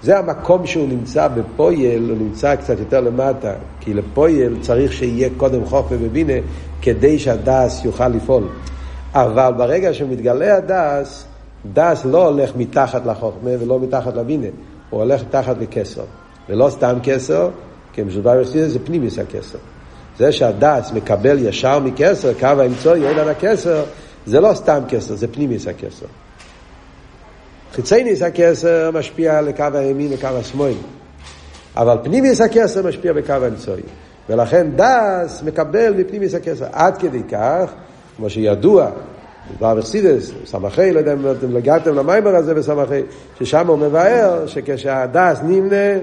זה 0.03 0.19
המקום 0.19 0.67
שהוא 0.67 0.89
נמצא 0.89 1.29
בפועל, 1.29 2.11
הוא 2.11 2.19
נמצא 2.19 2.57
קצת 2.57 2.79
יותר 2.79 3.01
למטה, 3.01 3.53
כי 3.81 3.95
לפועל 3.95 4.57
צריך 4.61 4.93
שיהיה 4.93 5.29
קודם 5.37 5.65
חוכמה 5.65 5.97
ובינה 6.01 6.33
כדי 6.83 7.19
שהדס 7.19 7.85
יוכל 7.85 8.09
לפעול. 8.09 8.49
אבל 9.13 9.53
ברגע 9.57 9.95
שמתגלה 9.95 10.57
הדס, 10.57 11.25
דס 11.73 12.05
לא 12.05 12.29
הולך 12.29 12.57
מתחת 12.57 13.07
לחוכמה 13.07 13.51
ולא 13.61 13.81
מתחת 13.81 14.17
לבינה, 14.17 14.47
הוא 14.91 15.01
הולך 15.01 15.23
מתחת 15.23 15.57
לכתר. 15.61 16.05
ולא 16.49 16.71
סתם 16.71 16.99
כתר, 17.03 17.49
כמו 17.93 18.03
שמדובר 18.03 18.41
בחסידות 18.41 18.73
זה 18.73 18.79
פנימיות 18.79 19.19
הכתר. 19.19 19.59
זה 20.19 20.33
שהדס 20.33 20.93
מקבל 20.93 21.39
ישר 21.39 21.79
מכסר, 21.79 22.35
קו 22.35 22.47
האמצעי 22.47 23.07
אין 23.07 23.19
על 23.19 23.29
הכסר, 23.29 23.83
זה 24.27 24.41
לא 24.41 24.55
סתם 24.55 24.81
כסר, 24.89 25.15
זה 25.15 25.29
פנימיס 25.29 25.69
הכסר. 25.69 26.07
חיצייניס 27.73 28.23
הכסר 28.23 28.91
משפיע 28.91 29.41
לקו 29.41 29.65
הימין, 29.75 30.13
לקו 30.13 30.29
השמאל. 30.29 30.75
אבל 31.77 31.97
פנימיס 32.03 32.41
הכסר 32.41 32.87
משפיע 32.87 33.13
בקו 33.13 33.33
האמצעי. 33.33 33.83
ולכן 34.29 34.67
דס 34.77 35.43
מקבל 35.43 35.95
מפנימיס 35.99 36.35
הכסר. 36.35 36.67
עד 36.73 36.99
כדי 36.99 37.23
כך, 37.23 37.73
כמו 38.17 38.31
שידוע, 38.31 38.91
דבר 39.57 39.81
אכסידס, 39.81 40.31
סמכי, 40.45 40.93
לא 40.93 40.99
יודע 40.99 41.13
אם 41.13 41.31
אתם 41.31 41.57
לגעתם 41.57 41.95
למיימר 41.95 42.37
הזה 42.37 42.55
בסמכי, 42.55 43.01
ששם 43.39 43.67
הוא 43.67 43.79
מבאר 43.79 44.47
שכשהדס 44.47 45.39
נמנה 45.43 45.99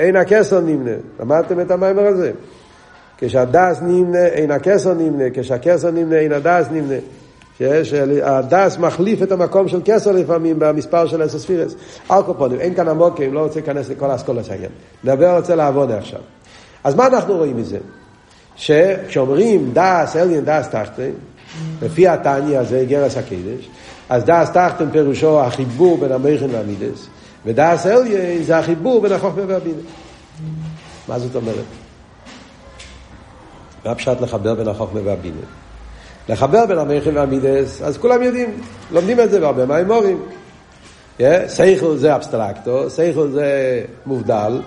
אין 0.00 0.16
הכסר 0.16 0.60
נמנה. 0.60 0.90
למדתם 1.20 1.60
את 1.60 1.70
המיימר 1.70 2.06
הזה? 2.06 2.32
כשהדס 3.18 3.82
נמנה, 3.82 4.26
אין 4.26 4.50
הכסר 4.50 4.94
נמנה, 4.94 5.24
כשהכסר 5.34 5.90
נמנה, 5.90 6.16
אין 6.18 6.32
הדס 6.32 6.66
נמנה. 6.70 6.94
שהדס 7.82 8.78
מחליף 8.78 9.22
את 9.22 9.32
המקום 9.32 9.68
של 9.68 9.80
כסר 9.84 10.12
לפעמים 10.12 10.56
במספר 10.58 11.06
של 11.06 11.22
עשר 11.22 11.38
ספירס. 11.38 11.74
אלקופונים, 12.10 12.60
אין 12.60 12.74
כאן 12.74 12.88
עמוקים, 12.88 13.34
לא 13.34 13.40
רוצה 13.40 13.54
להיכנס 13.54 13.88
לכל 13.88 14.10
האסכולה 14.10 14.44
של 14.44 14.52
העניין. 14.52 14.70
נדבר 15.04 15.36
רוצה 15.36 15.54
לעבוד 15.54 15.90
עכשיו. 15.90 16.20
אז 16.84 16.94
מה 16.94 17.06
אנחנו 17.06 17.36
רואים 17.36 17.56
מזה? 17.56 17.78
שכשאומרים 18.56 19.70
דס, 19.72 20.16
אליין 20.16 20.44
דס 20.44 20.68
תחתן, 20.68 21.10
לפי 21.82 22.08
התניא 22.08 22.58
הזה, 22.58 22.84
גרס 22.88 23.16
הקדש, 23.16 23.68
אז 24.08 24.24
דס 24.24 24.50
תחתן 24.50 24.90
פירושו 24.90 25.40
החיבור 25.40 25.98
בין 25.98 26.12
המכן 26.12 26.50
והמידס. 26.52 27.06
ודאס 27.46 27.86
אליין 27.86 28.42
זה 28.42 28.58
החיבור 28.58 29.00
בין 29.00 29.12
החוכמה 29.12 29.42
והבינה. 29.46 29.82
מה 31.08 31.18
זאת 31.18 31.36
אומרת? 31.36 31.64
מה 33.84 33.94
פשט 33.94 34.20
לחבר 34.20 34.54
בין 34.54 34.68
החוכמה 34.68 35.00
והבינה? 35.04 35.40
לחבר 36.30 36.66
בין 36.66 36.78
המכן 36.78 37.16
והמידס, 37.16 37.82
אז 37.82 37.98
כולם 37.98 38.22
יודעים, 38.22 38.48
לומדים 38.90 39.20
את 39.20 39.30
זה 39.30 39.40
בהרבה 39.40 39.66
מהאמורים. 39.66 40.18
סייכל 41.46 41.96
זה 41.96 42.14
אבסטרקטו, 42.14 42.90
סייכל 42.90 43.28
זה 43.28 43.80
מובדל, 44.06 44.60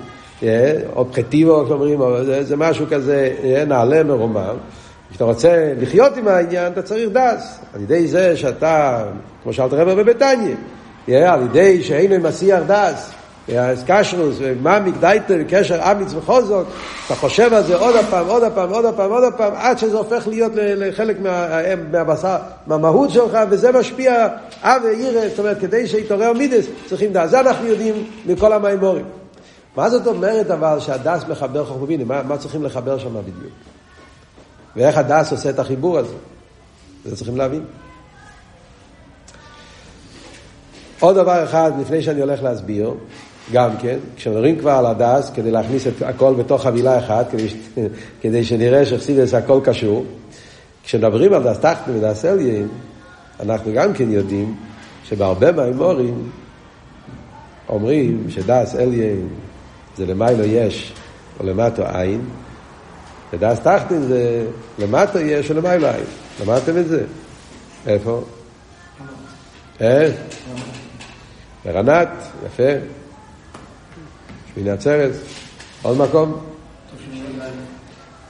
או 0.95 1.05
פחטיבו, 1.11 1.65
אומרים, 1.71 1.99
זה, 2.41 2.55
משהו 2.57 2.85
כזה 2.89 3.33
נעלה 3.67 4.03
מרומם. 4.03 4.55
כשאתה 5.09 5.23
רוצה 5.23 5.73
לחיות 5.79 6.17
עם 6.17 6.27
העניין, 6.27 6.71
אתה 6.71 6.81
צריך 6.81 7.09
דס. 7.09 7.59
על 7.73 7.81
ידי 7.81 8.07
זה 8.07 8.37
שאתה, 8.37 9.03
כמו 9.43 9.53
שאלטער 9.53 9.73
רבי 9.73 9.95
בתניא, 9.95 10.55
על 11.33 11.41
ידי 11.41 11.83
שאינו 11.83 12.23
מסיח 12.23 12.59
דעת, 12.67 13.11
קשרות, 13.87 14.37
ממי, 14.61 14.91
דייטר, 14.91 15.37
קשר 15.49 15.91
אמיץ 15.91 16.13
וחזק, 16.13 16.67
אתה 17.05 17.15
חושב 17.15 17.53
על 17.53 17.63
זה 17.63 17.75
עוד 17.75 17.95
הפעם, 17.95 18.27
עוד 18.27 18.43
הפעם, 18.43 18.69
עוד 18.69 18.85
הפעם, 18.85 19.11
עוד 19.11 19.23
הפעם, 19.23 19.53
עד 19.55 19.77
שזה 19.77 19.97
הופך 19.97 20.27
להיות 20.27 20.51
לחלק 20.55 21.17
מהבשר, 21.91 22.37
מהמהות 22.67 23.09
שלך, 23.09 23.37
וזה 23.49 23.71
משפיע 23.71 24.27
אהבה 24.61 24.81
ויראה, 24.83 25.29
זאת 25.29 25.39
אומרת, 25.39 25.59
כדי 25.59 25.87
שיתעורר 25.87 26.33
מידות, 26.33 26.65
צריכים 26.85 27.13
דעת. 27.13 27.29
זה 27.29 27.39
אנחנו 27.39 27.67
יודעים 27.67 28.09
מכל 28.25 28.53
המאמרים. 28.53 29.05
מה 29.75 29.89
זאת 29.89 30.07
אומרת 30.07 30.51
אבל 30.51 30.79
שהדעת 30.79 31.23
מחבר 31.29 31.65
חכמה 31.65 31.86
בינה? 31.86 32.07
מה, 32.07 32.23
מה 32.23 32.37
צריכים 32.37 32.63
לחבר 32.63 32.97
שם 32.97 33.21
בדיוק? 33.21 33.53
ואיך 34.75 34.97
הדעת 34.97 35.31
עושה 35.31 35.49
את 35.49 35.59
החיבור 35.59 35.97
הזה? 35.97 36.15
זה 37.05 37.15
צריכים 37.15 37.37
להבין. 37.37 37.65
עוד 40.99 41.15
דבר 41.15 41.43
אחד, 41.43 41.71
לפני 41.81 42.01
שאני 42.01 42.21
הולך 42.21 42.43
להסביר, 42.43 42.93
גם 43.51 43.77
כן, 43.77 43.97
כשמדברים 44.15 44.59
כבר 44.59 44.71
על 44.71 44.85
הדעת, 44.85 45.31
כדי 45.35 45.51
להכניס 45.51 45.87
את 45.87 46.01
הכל 46.01 46.33
בתוך 46.33 46.63
חבילה 46.63 46.99
אחת, 46.99 47.31
כדי, 47.31 47.47
כדי 48.21 48.43
שנראה 48.43 48.85
שחסידות 48.85 49.33
הכל 49.33 49.59
קשור, 49.63 50.05
כשמדברים 50.83 51.33
על 51.33 51.43
דעת 51.43 51.59
תחתון 51.59 51.91
ודעת 51.95 52.25
עליון, 52.25 52.67
אנחנו 53.39 53.71
גם 53.73 53.93
כן 53.93 54.11
יודעים 54.11 54.55
שבהרבה 55.03 55.51
מהמאמרים 55.51 56.29
אומרים 57.69 58.25
שדעת 58.29 58.75
עליון 58.75 59.27
זה 59.97 60.05
למיילו 60.05 60.43
יש 60.43 60.93
או 61.39 61.45
למטו 61.45 61.83
אין, 61.83 62.21
ודס 63.33 63.59
תחתן 63.59 64.01
זה 64.01 64.45
למטו 64.79 65.19
יש 65.19 65.51
או 65.51 65.55
למיילו 65.55 65.87
אין. 65.87 66.03
למדתם 66.41 66.77
את 66.77 66.87
זה? 66.87 67.03
איפה? 67.87 68.23
אה? 69.81 70.09
ברנת, 71.65 72.09
יפה. 72.45 73.02
שמיני 74.53 74.69
עצרת. 74.69 75.11
עוד 75.81 75.97
מקום? 75.97 76.39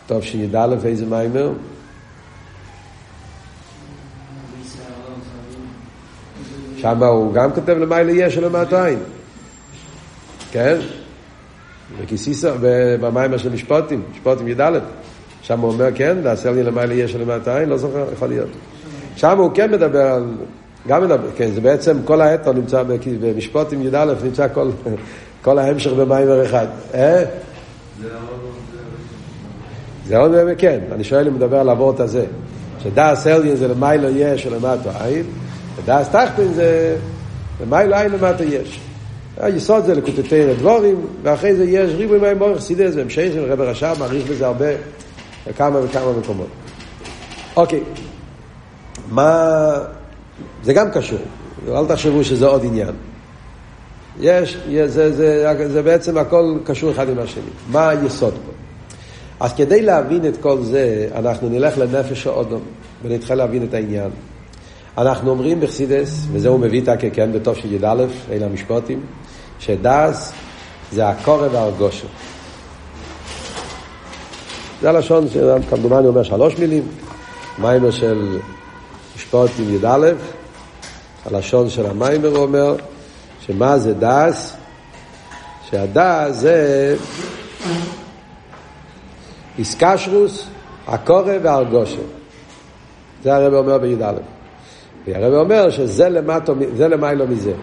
טוב 0.07 0.23
שי"א 0.23 0.75
איזה 0.86 1.05
מיימר? 1.05 1.51
שם 6.77 7.03
הוא 7.03 7.33
גם 7.33 7.51
כותב 7.51 7.77
למעלה 7.77 8.12
יש 8.12 8.38
ולמטה 8.38 8.86
עין. 8.86 8.99
כן? 10.51 10.77
וכיסיסו, 11.97 12.47
במיימר 13.01 13.38
של 13.38 13.49
משפוטים, 13.49 14.03
משפוטים 14.12 14.47
י"א. 14.47 14.79
שם 15.41 15.59
הוא 15.59 15.71
אומר, 15.71 15.88
כן, 15.95 16.17
תעשה 16.23 16.51
לי 16.51 16.63
למעלה 16.63 16.93
יש 16.93 17.15
ולמטה 17.15 17.57
עין, 17.57 17.69
לא 17.69 17.77
זוכר, 17.77 18.05
יכול 18.13 18.27
להיות. 18.27 18.49
שם 19.15 19.38
הוא 19.38 19.51
כן 19.53 19.71
מדבר 19.71 20.07
על 20.07 20.23
גם 20.88 21.03
מדבר, 21.03 21.27
כן, 21.36 21.51
זה 21.51 21.62
בעצם 21.62 21.97
כל 22.05 22.21
האתו 22.21 22.53
נמצא 22.53 22.83
במשפוט 23.21 23.73
עם 23.73 23.81
י"א, 23.81 24.13
נמצא 24.23 24.47
כל, 24.53 24.69
כל 25.43 25.60
ההמשך 25.60 25.91
במיימר 25.91 26.45
אחד. 26.45 26.67
אה? 26.93 27.23
זה 30.06 30.17
עוד, 30.17 30.32
כן, 30.58 30.79
אני 30.91 31.03
שואל 31.03 31.27
אם 31.27 31.36
מדבר 31.36 31.60
על 31.60 31.69
הוורט 31.69 31.99
הזה, 31.99 32.25
שדס 32.84 33.27
עליין 33.27 33.56
זה 33.56 33.67
למיילו 33.67 34.10
יש 34.10 34.45
ולמטו 34.45 34.89
עין, 34.99 35.25
ודס 35.75 36.10
תחתן 36.10 36.53
זה 36.53 36.97
למיילו 37.62 37.95
עין 37.95 38.12
למטו 38.12 38.43
יש. 38.43 38.79
היסוד 39.38 39.86
זה 39.86 39.95
לקוטטי 39.95 40.53
דבורים, 40.53 41.06
ואחרי 41.23 41.56
זה 41.56 41.63
יש 41.63 41.91
ריבוי 41.95 42.19
מים 42.19 42.39
באורך 42.39 42.62
סידס 42.62 42.95
והמשכים, 42.95 43.43
רב 43.47 43.62
רש"ב 43.62 43.95
מעריך 43.99 44.29
בזה 44.29 44.45
הרבה, 44.45 44.65
בכמה 45.47 45.79
וכמה 45.84 46.12
מקומות. 46.19 46.47
אוקיי, 47.56 47.84
מה... 49.10 49.79
זה 50.63 50.73
גם 50.73 50.91
קשור, 50.91 51.19
אל 51.67 51.86
תחשבו 51.86 52.23
שזה 52.23 52.45
עוד 52.45 52.65
עניין. 52.65 53.12
יש, 54.19 54.58
זה, 54.67 54.88
זה, 54.88 55.12
זה, 55.12 55.69
זה 55.69 55.82
בעצם 55.82 56.17
הכל 56.17 56.58
קשור 56.63 56.91
אחד 56.91 57.10
עם 57.10 57.19
השני. 57.19 57.43
מה 57.71 57.89
היסוד 57.89 58.34
פה? 58.34 58.52
אז 59.39 59.54
כדי 59.54 59.82
להבין 59.82 60.26
את 60.26 60.38
כל 60.38 60.58
זה, 60.62 61.08
אנחנו 61.15 61.49
נלך 61.49 61.78
לנפש 61.78 62.28
האודום 62.28 62.62
ונתחיל 63.04 63.36
להבין 63.36 63.63
את 63.63 63.73
העניין. 63.73 64.10
אנחנו 64.97 65.30
אומרים 65.30 65.60
בחסידס, 65.60 66.26
וזה 66.32 66.49
הוא 66.49 66.60
מביא 66.60 66.82
את 66.82 66.88
הכן 66.88 67.32
בתוף 67.32 67.58
של 67.58 67.73
י"א, 67.73 68.06
אלה 68.32 68.45
המשפוטים, 68.45 69.02
שדס 69.60 70.34
זה 70.91 71.10
הקורא 71.10 71.47
והרגושר. 71.52 72.08
זה 74.82 74.89
הלשון, 74.89 75.28
כמדומני 75.69 76.08
אומר 76.08 76.23
שלוש 76.23 76.58
מילים, 76.58 76.84
מיימר 77.58 77.91
של 77.91 78.38
משפוטים 79.15 79.76
י"א, 79.76 80.12
הלשון 81.26 81.69
של 81.69 81.86
המיימר 81.86 82.36
אומר, 82.36 82.76
שמה 83.47 83.77
זה 83.77 83.93
דס? 83.93 84.56
שהדס 85.69 86.36
זה 86.36 86.95
איסקשרוס, 89.58 90.47
הקורא 90.88 91.32
והרגושר. 91.41 92.01
זה 93.23 93.36
הרב 93.36 93.53
אומר 93.53 93.77
בי"א. 93.77 94.13
והרב 95.08 95.34
אומר 95.34 95.69
שזה 95.69 96.10
למטו, 96.10 96.53
זה 96.75 96.88
למיילו 96.88 97.27
מזה. 97.27 97.53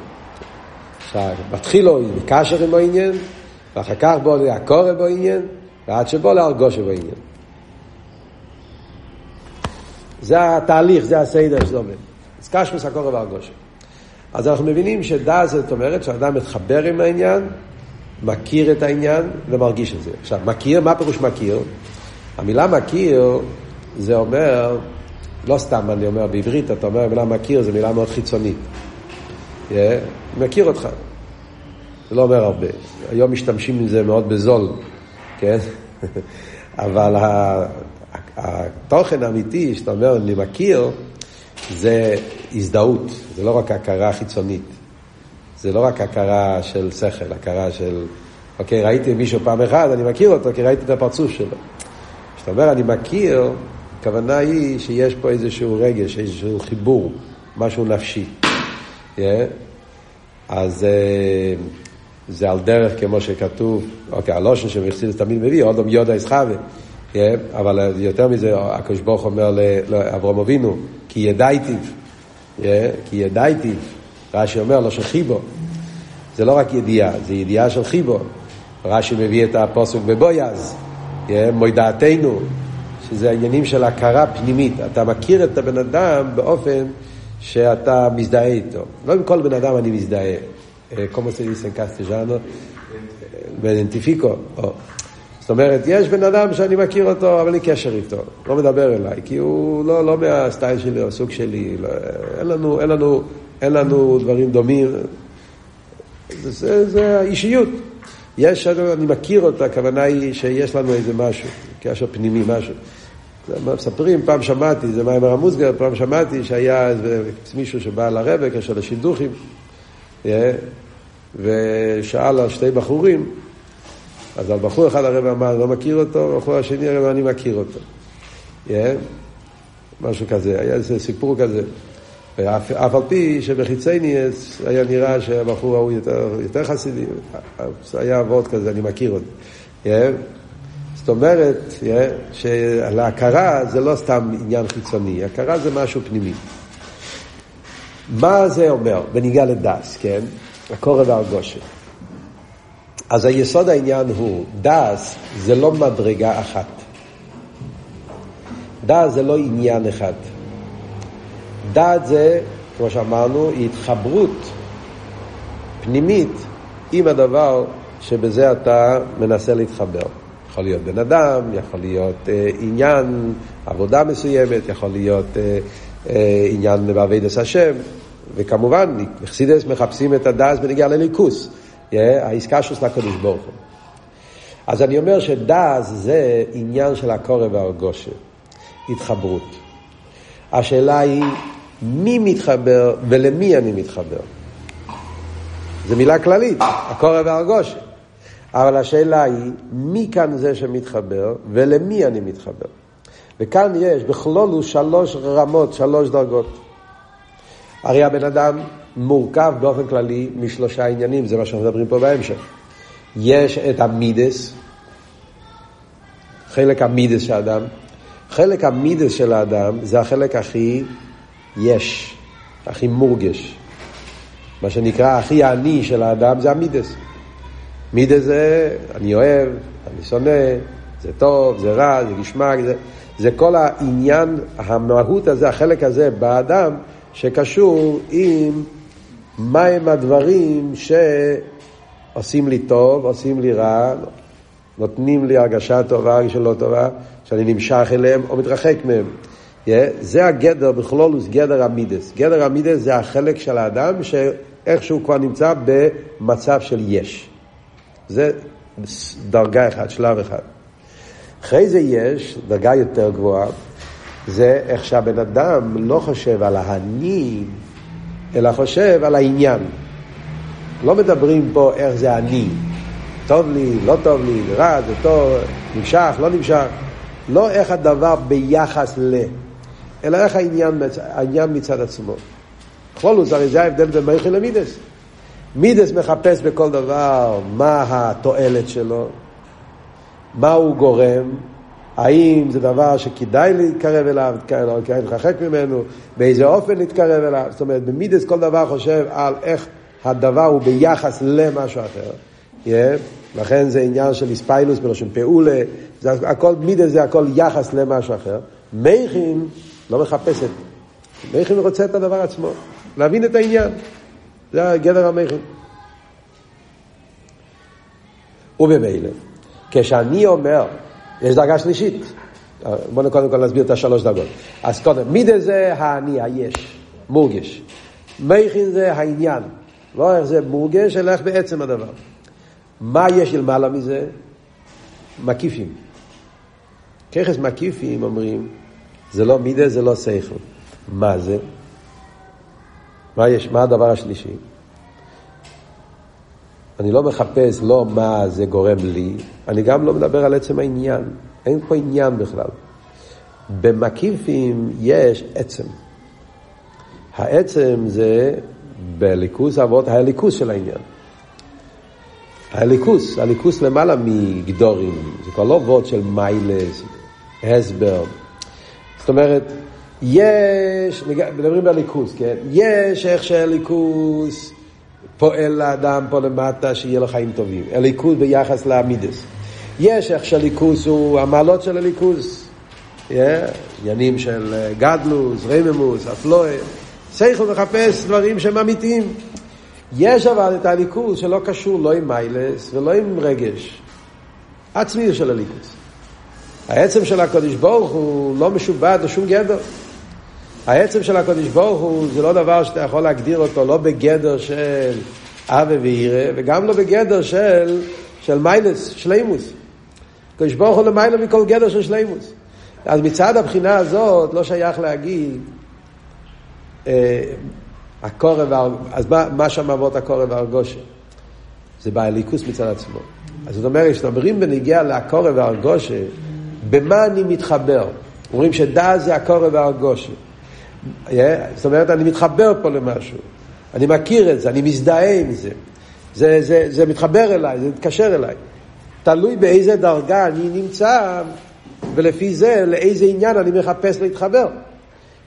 מתחיל 1.52 1.84
לו 1.84 2.00
קשר 2.26 2.64
עם 2.64 2.74
העניין, 2.74 3.12
ואחר 3.76 3.94
כך 3.94 4.16
בוא 4.22 4.46
הקורא 4.46 4.92
בו 4.92 5.06
עניין, 5.06 5.46
ועד 5.88 6.08
שבוא 6.08 6.34
להרגושר 6.34 6.82
בו 6.82 6.90
עניין. 6.90 7.14
זה 10.22 10.56
התהליך, 10.56 11.04
זה 11.04 11.20
הסדר 11.20 11.64
שזה 11.64 11.76
אומר. 11.76 11.94
איסקשרוס, 12.38 12.84
הקורא 12.84 13.06
והרגושר. 13.06 13.52
אז 14.34 14.48
אנחנו 14.48 14.64
מבינים 14.64 15.02
שדעת 15.02 15.48
זאת 15.48 15.72
אומרת 15.72 16.04
שאדם 16.04 16.34
מתחבר 16.34 16.84
עם 16.84 17.00
העניין, 17.00 17.42
מכיר 18.22 18.72
את 18.72 18.82
העניין 18.82 19.22
ומרגיש 19.50 19.94
את 19.94 20.02
זה. 20.02 20.10
עכשיו, 20.20 20.38
מכיר, 20.44 20.80
מה 20.80 20.94
פירוש 20.94 21.20
מכיר? 21.20 21.58
המילה 22.38 22.66
מכיר 22.66 23.40
זה 23.98 24.16
אומר, 24.16 24.78
לא 25.48 25.58
סתם 25.58 25.90
אני 25.90 26.06
אומר 26.06 26.26
בעברית, 26.26 26.70
אתה 26.70 26.86
אומר 26.86 27.04
המילה 27.04 27.24
מכיר 27.24 27.62
זה 27.62 27.72
מילה 27.72 27.92
מאוד 27.92 28.08
חיצונית. 28.08 28.56
Yeah, 29.70 29.74
מכיר 30.38 30.64
אותך. 30.64 30.88
זה 32.08 32.14
לא 32.14 32.22
אומר 32.22 32.44
הרבה. 32.44 32.66
היום 33.10 33.32
משתמשים 33.32 33.78
עם 33.78 33.88
זה 33.88 34.02
מאוד 34.02 34.28
בזול, 34.28 34.68
כן? 35.38 35.58
אבל 36.78 37.16
התוכן 38.36 39.22
האמיתי 39.22 39.74
שאתה 39.74 39.90
אומר, 39.90 40.16
אני 40.16 40.34
מכיר, 40.34 40.90
זה 41.74 42.16
הזדהות, 42.54 43.10
זה 43.36 43.44
לא 43.44 43.58
רק 43.58 43.70
הכרה 43.70 44.12
חיצונית. 44.12 44.62
זה 45.60 45.72
לא 45.72 45.80
רק 45.80 46.00
הכרה 46.00 46.62
של 46.62 46.90
שכל, 46.90 47.32
הכרה 47.32 47.70
של, 47.70 48.04
אוקיי, 48.58 48.82
ראיתי 48.82 49.14
מישהו 49.14 49.40
פעם 49.44 49.62
אחת, 49.62 49.90
אני 49.92 50.02
מכיר 50.02 50.30
אותו, 50.30 50.50
כי 50.54 50.62
ראיתי 50.62 50.84
את 50.84 50.90
הפרצוף 50.90 51.30
שלו. 51.30 51.56
כשאתה 52.36 52.50
אומר 52.50 52.72
אני 52.72 52.82
מכיר, 52.82 53.50
הכוונה 54.00 54.36
היא 54.36 54.78
שיש 54.78 55.14
פה 55.14 55.30
איזשהו 55.30 55.78
רגש, 55.80 56.18
איזשהו 56.18 56.60
חיבור, 56.60 57.12
משהו 57.56 57.84
נפשי. 57.84 58.24
Yeah. 59.16 59.20
אז 60.48 60.86
uh, 60.86 61.60
זה 62.28 62.50
על 62.50 62.58
דרך 62.58 63.00
כמו 63.00 63.20
שכתוב, 63.20 63.84
אוקיי, 64.12 64.34
הלושן 64.34 64.68
שמחסידס 64.68 65.16
תמיד 65.16 65.38
מביא, 65.38 65.62
אודום 65.62 65.88
יודע 65.88 66.14
יסחווה. 66.14 66.54
Yeah, 67.12 67.16
אבל 67.52 67.92
יותר 67.96 68.28
מזה, 68.28 68.54
הקדוש 68.56 69.00
ברוך 69.00 69.24
אומר 69.24 69.50
לאברהם 69.88 70.38
אבינו, 70.38 70.76
כי 71.08 71.20
ידעתיו, 71.20 71.76
כי 73.10 73.16
ידעתיו, 73.16 73.74
רש"י 74.34 74.60
אומר 74.60 74.80
לו 74.80 74.90
שחיבו, 74.90 75.40
זה 76.36 76.44
לא 76.44 76.52
רק 76.52 76.74
ידיעה, 76.74 77.12
זה 77.26 77.34
ידיעה 77.34 77.70
של 77.70 77.84
חיבו. 77.84 78.18
רש"י 78.84 79.14
מביא 79.14 79.44
את 79.44 79.54
הפוסק 79.54 79.98
בבויז, 80.06 80.74
yeah, 81.26 81.30
מוידעתנו, 81.52 82.40
שזה 83.10 83.30
העניינים 83.30 83.64
של 83.64 83.84
הכרה 83.84 84.26
פנימית. 84.26 84.72
אתה 84.92 85.04
מכיר 85.04 85.44
את 85.44 85.58
הבן 85.58 85.78
אדם 85.78 86.26
באופן 86.34 86.84
שאתה 87.40 88.08
מזדהה 88.16 88.46
איתו. 88.46 88.84
לא 89.06 89.12
עם 89.12 89.22
כל 89.22 89.42
בן 89.42 89.52
אדם 89.52 89.76
אני 89.76 89.90
מזדהה. 89.90 90.34
כמו 91.12 91.30
se 91.30 91.44
dice 91.44 91.66
en 91.68 91.72
castellano? 91.72 92.38
זאת 95.50 95.58
אומרת, 95.58 95.80
יש 95.86 96.08
בן 96.08 96.22
אדם 96.22 96.54
שאני 96.54 96.76
מכיר 96.76 97.04
אותו, 97.04 97.40
אבל 97.40 97.54
אין 97.54 97.62
קשר 97.64 97.94
איתו, 97.94 98.16
לא 98.46 98.56
מדבר 98.56 98.94
אליי, 98.94 99.20
כי 99.24 99.36
הוא 99.36 99.84
לא, 99.84 100.06
לא 100.06 100.18
מהסטייל 100.18 100.78
שלי 100.78 101.02
או 101.02 101.08
הסוג 101.08 101.30
שלי, 101.30 101.76
לא, 101.80 101.88
אין, 102.38 102.46
לנו, 102.46 102.80
אין, 102.80 102.88
לנו, 102.88 103.22
אין 103.62 103.72
לנו 103.72 104.18
דברים 104.18 104.50
דומים. 104.50 104.88
זה, 106.42 106.50
זה, 106.50 106.90
זה 106.90 107.20
האישיות. 107.20 107.68
יש, 108.38 108.66
אני 108.66 109.06
מכיר 109.06 109.40
אותה, 109.40 109.64
הכוונה 109.64 110.02
היא 110.02 110.32
שיש 110.32 110.76
לנו 110.76 110.94
איזה 110.94 111.12
משהו, 111.14 111.48
קשר 111.82 112.06
פנימי, 112.12 112.42
משהו. 112.46 112.74
מספרים, 113.64 114.22
פעם 114.24 114.42
שמעתי, 114.42 114.86
זה 114.86 115.04
מיימר 115.04 115.30
המוסגר, 115.30 115.72
פעם 115.78 115.94
שמעתי 115.94 116.44
שהיה 116.44 116.94
מישהו 117.54 117.80
שבא 117.80 118.08
לרבה, 118.08 118.50
קשר 118.50 118.72
לשידוכים, 118.72 119.30
ושאל 121.36 122.38
על 122.38 122.48
שתי 122.48 122.70
בחורים, 122.70 123.26
אז 124.36 124.50
על 124.50 124.58
בחור 124.58 124.88
אחד 124.88 125.04
הרב 125.04 125.26
אמר, 125.26 125.56
לא 125.56 125.68
מכיר 125.68 125.96
אותו, 125.96 126.36
בחור 126.38 126.54
השני 126.54 126.88
הרב 126.88 127.04
אני 127.04 127.22
מכיר 127.22 127.54
אותו. 127.54 127.78
Yeah, 128.68 128.70
משהו 130.00 130.26
כזה, 130.28 130.60
היה 130.60 130.74
איזה 130.74 130.98
סיפור 130.98 131.36
כזה. 131.38 131.62
ואף 132.38 132.70
אף 132.70 132.94
על 132.94 133.02
פי 133.08 133.42
שבחיצייני 133.42 134.16
היה 134.66 134.84
נראה 134.84 135.20
שהבחור 135.20 135.76
ההוא 135.76 135.92
יותר, 135.92 136.28
יותר 136.40 136.64
חסידי, 136.64 137.04
היה 137.94 138.18
עבוד 138.18 138.48
כזה, 138.48 138.70
אני 138.70 138.80
מכיר 138.80 139.10
אותו. 139.10 139.30
Yeah. 139.84 139.88
זאת 140.94 141.08
אומרת, 141.08 141.74
yeah, 141.80 142.32
שלהכרה 142.32 143.64
זה 143.64 143.80
לא 143.80 143.96
סתם 143.96 144.30
עניין 144.40 144.68
חיצוני, 144.68 145.24
הכרה 145.24 145.58
זה 145.58 145.70
משהו 145.70 146.00
פנימי. 146.08 146.32
מה 148.08 148.48
זה 148.48 148.70
אומר 148.70 149.02
בניגע 149.12 149.44
לדס, 149.44 149.98
כן? 150.00 150.20
הקורא 150.70 151.04
והרגושת. 151.06 151.60
אז 153.10 153.24
היסוד 153.24 153.68
העניין 153.68 154.06
הוא, 154.16 154.44
דס 154.62 155.16
זה 155.38 155.54
לא 155.54 155.72
מדרגה 155.72 156.40
אחת. 156.40 156.66
דס 158.86 159.12
זה 159.12 159.22
לא 159.22 159.36
עניין 159.36 159.86
אחד. 159.86 160.12
דעת 161.72 162.06
זה, 162.06 162.40
כמו 162.76 162.90
שאמרנו, 162.90 163.48
היא 163.48 163.68
התחברות 163.68 164.50
פנימית 165.84 166.32
עם 166.92 167.06
הדבר 167.06 167.64
שבזה 168.00 168.52
אתה 168.52 168.98
מנסה 169.18 169.54
להתחבר. 169.54 170.06
יכול 170.50 170.64
להיות 170.64 170.82
בן 170.82 170.98
אדם, 170.98 171.42
יכול 171.54 171.80
להיות 171.80 172.28
אה, 172.28 172.50
עניין, 172.58 173.32
עבודה 173.66 174.04
מסוימת, 174.04 174.68
יכול 174.68 174.88
להיות 174.88 175.26
אה, 175.36 175.58
אה, 176.10 176.48
עניין 176.50 176.94
בעבידת 176.94 177.36
השם, 177.36 177.72
וכמובן, 178.36 179.04
חסידס 179.26 179.64
מחפשים 179.64 180.14
את 180.14 180.26
הדס 180.26 180.58
בנגיעה 180.58 180.88
לליכוס. 180.88 181.48
שלו 181.92 182.76
לקדוש 182.82 183.16
ברוך 183.16 183.42
הוא. 183.42 183.52
אז 184.66 184.82
אני 184.82 184.98
אומר 184.98 185.20
שדס 185.20 185.88
זה 185.88 186.44
עניין 186.52 186.96
של 186.96 187.10
הקורא 187.10 187.46
והרגושה, 187.52 188.10
התחברות. 188.88 189.42
השאלה 190.52 190.98
היא, 190.98 191.24
מי 191.82 192.18
מתחבר 192.18 192.96
ולמי 193.08 193.56
אני 193.56 193.72
מתחבר? 193.72 194.20
זו 195.88 195.96
מילה 195.96 196.18
כללית, 196.18 196.58
הקורא 196.60 197.22
והרגושה. 197.24 197.78
אבל 198.54 198.76
השאלה 198.76 199.22
היא, 199.22 199.52
מי 199.72 200.08
כאן 200.12 200.36
זה 200.36 200.54
שמתחבר 200.54 201.34
ולמי 201.52 202.06
אני 202.06 202.20
מתחבר? 202.20 202.66
וכאן 203.40 203.72
יש 203.76 204.02
בכלולו 204.02 204.62
שלוש 204.62 205.16
רמות, 205.16 205.74
שלוש 205.74 206.08
דרגות. 206.08 206.58
הרי 207.82 208.04
הבן 208.04 208.24
אדם 208.24 208.60
מורכב 208.96 209.54
באופן 209.60 209.86
כללי 209.86 210.28
משלושה 210.36 210.86
עניינים, 210.86 211.26
זה 211.26 211.36
מה 211.36 211.46
שאנחנו 211.46 211.66
מדברים 211.66 211.86
פה 211.86 211.98
בהמשך. 211.98 212.40
יש 213.16 213.58
את 213.58 213.80
המידס, 213.80 214.52
חלק 216.48 216.82
המידס 216.82 217.22
של 217.22 217.32
האדם. 217.32 217.62
חלק 218.30 218.64
המידס 218.64 219.12
של 219.12 219.32
האדם 219.32 219.78
זה 219.82 220.00
החלק 220.00 220.36
הכי 220.36 220.82
יש, 221.56 222.16
הכי 222.66 222.88
מורגש. 222.88 223.56
מה 224.62 224.70
שנקרא 224.70 225.18
הכי 225.18 225.42
עני 225.42 225.82
של 225.82 226.02
האדם 226.02 226.40
זה 226.40 226.50
המידס. 226.50 226.94
מידס 227.92 228.22
זה 228.22 228.76
אני 228.94 229.14
אוהב, 229.14 229.48
אני 229.86 230.04
שונא, 230.04 230.30
זה 231.02 231.10
טוב, 231.18 231.58
זה 231.58 231.72
רע, 231.72 232.04
זה 232.04 232.12
גשמק, 232.20 232.60
זה, 232.60 232.74
זה 233.18 233.30
כל 233.36 233.54
העניין, 233.54 234.36
המהות 234.58 235.28
הזה, 235.28 235.48
החלק 235.48 235.82
הזה 235.82 236.10
באדם, 236.10 236.72
שקשור 237.12 238.00
עם 238.10 238.62
מהם 239.40 239.88
הדברים 239.88 240.72
שעושים 240.74 242.48
לי 242.48 242.58
טוב, 242.58 243.04
עושים 243.04 243.40
לי 243.40 243.52
רע, 243.52 243.94
נותנים 244.78 245.24
לי 245.24 245.36
הרגשה 245.36 245.82
טובה, 245.82 246.16
הרגשה 246.16 246.38
לא 246.38 246.54
טובה, 246.58 246.88
שאני 247.24 247.54
נמשך 247.54 247.88
אליהם 247.92 248.22
או 248.30 248.36
מתרחק 248.36 248.76
מהם. 248.84 249.04
Yeah, 249.66 249.70
זה 250.00 250.26
הגדר, 250.26 250.72
בכלולוס 250.72 251.28
גדר 251.28 251.62
המידס. 251.62 252.12
גדר 252.16 252.44
המידס 252.44 252.78
זה 252.78 252.96
החלק 252.96 253.38
של 253.38 253.58
האדם 253.58 254.02
שאיכשהו 254.02 255.04
כבר 255.04 255.18
נמצא 255.18 255.54
במצב 255.64 256.60
של 256.60 256.80
יש. 256.88 257.28
זה 258.08 258.32
דרגה 259.30 259.68
אחת, 259.68 259.90
שלב 259.90 260.18
אחד. 260.18 260.38
אחרי 261.44 261.68
זה 261.68 261.78
יש, 261.78 262.38
דרגה 262.48 262.74
יותר 262.74 263.10
גבוהה, 263.10 263.46
זה 264.26 264.62
איך 264.68 264.84
שהבן 264.84 265.18
אדם 265.18 265.88
לא 265.88 266.00
חושב 266.00 266.42
על 266.42 266.56
האני, 266.56 267.44
אלא 268.34 268.52
חושב 268.52 269.00
על 269.04 269.14
העניין. 269.14 269.58
לא 270.84 270.94
מדברים 270.94 271.50
פה 271.52 271.72
איך 271.76 271.94
זה 271.94 272.16
אני. 272.16 272.48
טוב 273.26 273.50
לי, 273.52 273.78
לא 273.84 273.96
טוב 274.02 274.24
לי, 274.24 274.42
רע, 274.56 274.80
זה 274.86 274.94
טוב, 275.02 275.36
נמשך, 275.76 276.14
לא 276.20 276.30
נמשך. 276.30 276.66
לא 277.28 277.50
איך 277.50 277.70
הדבר 277.70 278.16
ביחס 278.16 278.94
ל... 278.98 279.14
אלא 280.04 280.16
איך 280.16 280.36
העניין, 280.36 280.82
העניין 280.98 281.56
מצד 281.56 281.80
עצמו. 281.80 282.14
כלולוס, 283.00 283.32
הרי 283.32 283.48
זה 283.48 283.62
ההבדל 283.62 283.84
בין 283.84 284.06
מייכל 284.06 284.28
למידס. 284.28 284.76
מידס 285.56 285.92
מחפש 285.92 286.40
בכל 286.40 286.70
דבר 286.70 287.40
מה 287.56 287.84
התועלת 287.88 288.68
שלו, 288.68 289.06
מה 290.34 290.52
הוא 290.52 290.76
גורם, 290.76 291.30
האם 292.00 292.50
זה 292.50 292.60
דבר 292.60 292.96
שכדאי 292.96 293.52
להתקרב 293.54 294.06
אליו, 294.06 294.34
כדאי 294.46 295.02
להתרחק 295.02 295.34
ממנו, 295.40 295.82
באיזה 296.16 296.44
אופן 296.44 296.78
להתקרב 296.78 297.24
אליו. 297.24 297.46
זאת 297.50 297.60
אומרת, 297.60 297.84
במידס 297.84 298.24
כל 298.24 298.40
דבר 298.40 298.66
חושב 298.68 299.06
על 299.10 299.34
איך 299.42 299.66
הדבר 300.04 300.44
הוא 300.44 300.60
ביחס 300.60 301.22
למשהו 301.22 301.80
אחר. 301.80 302.10
Yeah, 302.66 302.68
לכן 303.40 303.68
זה 303.68 303.80
עניין 303.80 304.14
של 304.14 304.30
איספיילוס 304.30 304.78
בלושן 304.78 305.08
פעולה, 305.12 305.62
זה 306.00 306.12
הכל, 306.12 306.54
מידס 306.60 306.90
זה 306.90 307.02
הכל 307.02 307.26
יחס 307.34 307.72
למשהו 307.72 308.14
אחר. 308.14 308.40
מייכין 308.72 309.46
לא 309.90 310.02
מחפש 310.02 310.36
את 310.36 310.48
זה. 310.48 311.36
מייכין 311.36 311.58
רוצה 311.58 311.84
את 311.84 311.94
הדבר 311.94 312.20
עצמו, 312.20 312.50
להבין 312.96 313.24
את 313.24 313.34
העניין. 313.34 313.70
זה 314.52 314.76
גדר 314.82 315.06
המכין. 315.06 315.38
ובמילא, 318.60 319.10
כשאני 319.70 320.26
אומר, 320.26 320.66
יש 321.22 321.34
דרגה 321.34 321.58
שלישית, 321.58 322.02
בואו 322.94 323.10
קודם 323.10 323.30
כל 323.30 323.36
נסביר 323.36 323.64
את 323.64 323.70
השלוש 323.70 324.02
דרגות. 324.02 324.26
אז 324.62 324.80
קודם, 324.80 325.12
מידה 325.12 325.38
זה 325.38 325.74
האני, 325.74 326.20
היש, 326.20 326.54
מורגש. 327.08 327.62
מכין 328.20 328.70
זה 328.70 328.92
העניין, 328.92 329.42
לא 329.96 330.16
איך 330.16 330.24
זה 330.24 330.40
מורגש, 330.40 330.96
אלא 330.96 331.10
איך 331.10 331.22
בעצם 331.22 331.62
הדבר. 331.62 331.90
מה 332.80 333.06
יש 333.10 333.34
למעלה 333.34 333.68
מזה? 333.68 334.06
מקיפים. 335.24 335.74
ככס 337.12 337.38
מקיפים 337.38 338.02
אומרים, 338.02 338.48
זה 339.12 339.24
לא 339.24 339.38
מידה, 339.38 339.68
זה 339.68 339.82
לא 339.82 339.96
שכל. 339.96 340.34
מה 340.92 341.18
זה? 341.18 341.38
מה, 343.16 343.28
יש, 343.28 343.48
מה 343.48 343.62
הדבר 343.62 343.90
השלישי? 343.90 344.36
אני 346.80 346.92
לא 346.92 347.02
מחפש 347.02 347.62
לא 347.62 347.86
מה 347.94 348.28
זה 348.28 348.44
גורם 348.44 348.76
לי, 348.82 349.14
אני 349.48 349.62
גם 349.62 349.86
לא 349.86 349.94
מדבר 349.94 350.24
על 350.24 350.34
עצם 350.34 350.58
העניין. 350.58 351.02
אין 351.46 351.60
פה 351.68 351.74
עניין 351.74 352.18
בכלל. 352.18 352.46
במקיפים 353.60 354.70
יש 354.80 355.24
עצם. 355.34 355.64
העצם 357.16 357.76
זה 357.86 358.34
בליכוס 358.98 359.58
אבות 359.58 359.88
הליכוס 359.88 360.34
של 360.34 360.50
העניין. 360.50 360.78
הליכוס, 362.52 363.18
הליכוס 363.18 363.62
למעלה 363.62 363.96
מגדורים, 363.96 365.14
זה 365.24 365.30
כבר 365.30 365.44
לא 365.44 365.54
וורד 365.54 365.86
של 365.86 366.00
מיילס, 366.02 366.82
הסבר. 367.42 368.04
זאת 368.98 369.08
אומרת, 369.08 369.52
יש, 370.02 371.04
מדברים 371.36 371.64
בליכוס, 371.64 372.14
כן? 372.18 372.34
יש 372.50 373.06
איך 373.06 373.24
שהליכוס 373.24 374.52
פועל 375.20 375.52
לאדם 375.52 376.06
פה 376.10 376.20
למטה 376.20 376.74
שיהיה 376.74 377.00
לו 377.00 377.06
חיים 377.06 377.32
טובים. 377.36 377.64
הליכוס 377.72 378.14
ביחס 378.18 378.66
לעמידס. 378.66 379.22
יש 379.80 380.10
איך 380.10 380.24
שהליכוס 380.24 380.86
הוא 380.86 381.20
המעלות 381.20 381.62
של 381.62 381.78
הליכוס. 381.78 382.48
עניינים 383.10 384.16
yeah, 384.16 384.18
של 384.18 384.54
אה, 384.54 384.72
גדלוס, 384.78 385.40
רממוס, 385.48 386.06
אפלואה. 386.06 386.56
סייכל 387.12 387.46
מחפש 387.46 388.04
דברים 388.04 388.38
שהם 388.38 388.58
אמיתיים. 388.58 389.14
יש 389.98 390.26
אבל 390.26 390.56
את 390.60 390.66
הליכוס 390.66 391.18
שלא 391.18 391.40
קשור 391.44 391.80
לא 391.80 391.92
עם 391.92 392.08
מיילס 392.08 392.70
ולא 392.74 392.92
עם 392.92 393.18
רגש. 393.18 393.80
עצמי 394.74 395.14
של 395.14 395.30
הליכוס. 395.30 395.74
העצם 396.68 397.04
של 397.04 397.20
הקודש 397.20 397.54
ברוך 397.54 397.90
הוא 397.90 398.38
לא 398.38 398.50
משובד 398.50 398.98
לשום 399.02 399.26
גדר. 399.26 399.58
העצם 400.70 401.02
של 401.02 401.16
הקודש 401.16 401.46
ברוך 401.46 401.80
הוא 401.80 402.06
זה 402.12 402.22
לא 402.22 402.32
דבר 402.32 402.64
שאתה 402.64 402.80
יכול 402.80 403.02
להגדיר 403.02 403.38
אותו 403.38 403.64
לא 403.64 403.76
בגדר 403.76 404.38
של 404.38 404.92
אבה 405.48 405.74
וירא 405.82 406.32
וגם 406.36 406.66
לא 406.66 406.72
בגדר 406.72 407.22
של, 407.22 407.82
של 408.20 408.38
מיילס, 408.38 408.88
שלימוס. 408.88 409.52
הקודש 410.34 410.52
ברוך 410.52 410.76
הוא 410.76 410.84
למעלה 410.84 411.16
מכל 411.16 411.44
גדר 411.44 411.68
של 411.68 411.82
שלימוס. 411.82 412.32
אז 412.84 413.00
מצד 413.00 413.36
הבחינה 413.36 413.76
הזאת 413.76 414.34
לא 414.34 414.44
שייך 414.44 414.78
להגיד 414.78 415.40
אה, 416.86 417.22
הקורב, 418.02 418.72
אז 418.92 419.06
מה, 419.06 419.28
מה 419.36 419.48
שם 419.48 419.70
אבות 419.70 419.96
הקורב 419.96 420.30
והרגושה? 420.30 420.78
זה 421.82 421.90
באליקוס 421.90 422.48
מצד 422.48 422.66
עצמו. 422.66 422.98
אז 423.46 423.54
זאת 423.54 423.64
אומרת, 423.64 423.92
כשאומרים 423.92 424.40
בנגיע 424.40 424.82
לקורב 424.82 425.36
והרגושה, 425.36 426.02
במה 426.70 427.06
אני 427.06 427.22
מתחבר? 427.22 427.88
אומרים 428.32 428.52
שדעת 428.52 429.00
זה 429.00 429.14
הקורב 429.14 429.54
והרגושה. 429.54 430.12
Yeah, 431.06 431.12
זאת 431.56 431.64
אומרת, 431.64 431.90
אני 431.90 432.04
מתחבר 432.04 432.52
פה 432.62 432.70
למשהו. 432.70 433.18
אני 433.74 433.86
מכיר 433.86 434.32
את 434.32 434.40
זה, 434.40 434.50
אני 434.50 434.62
מזדהה 434.62 435.20
עם 435.20 435.32
זה. 435.32 435.50
זה, 436.14 436.42
זה, 436.42 436.66
זה 436.70 436.86
מתחבר 436.86 437.34
אליי, 437.34 437.60
זה 437.60 437.68
מתקשר 437.68 438.14
אליי. 438.14 438.34
תלוי 439.02 439.36
באיזה 439.36 439.76
דרגה 439.76 440.26
אני 440.26 440.48
נמצא, 440.48 441.22
ולפי 441.94 442.34
זה 442.34 442.64
לאיזה 442.66 443.04
עניין 443.04 443.36
אני 443.36 443.50
מחפש 443.50 444.00
להתחבר. 444.00 444.48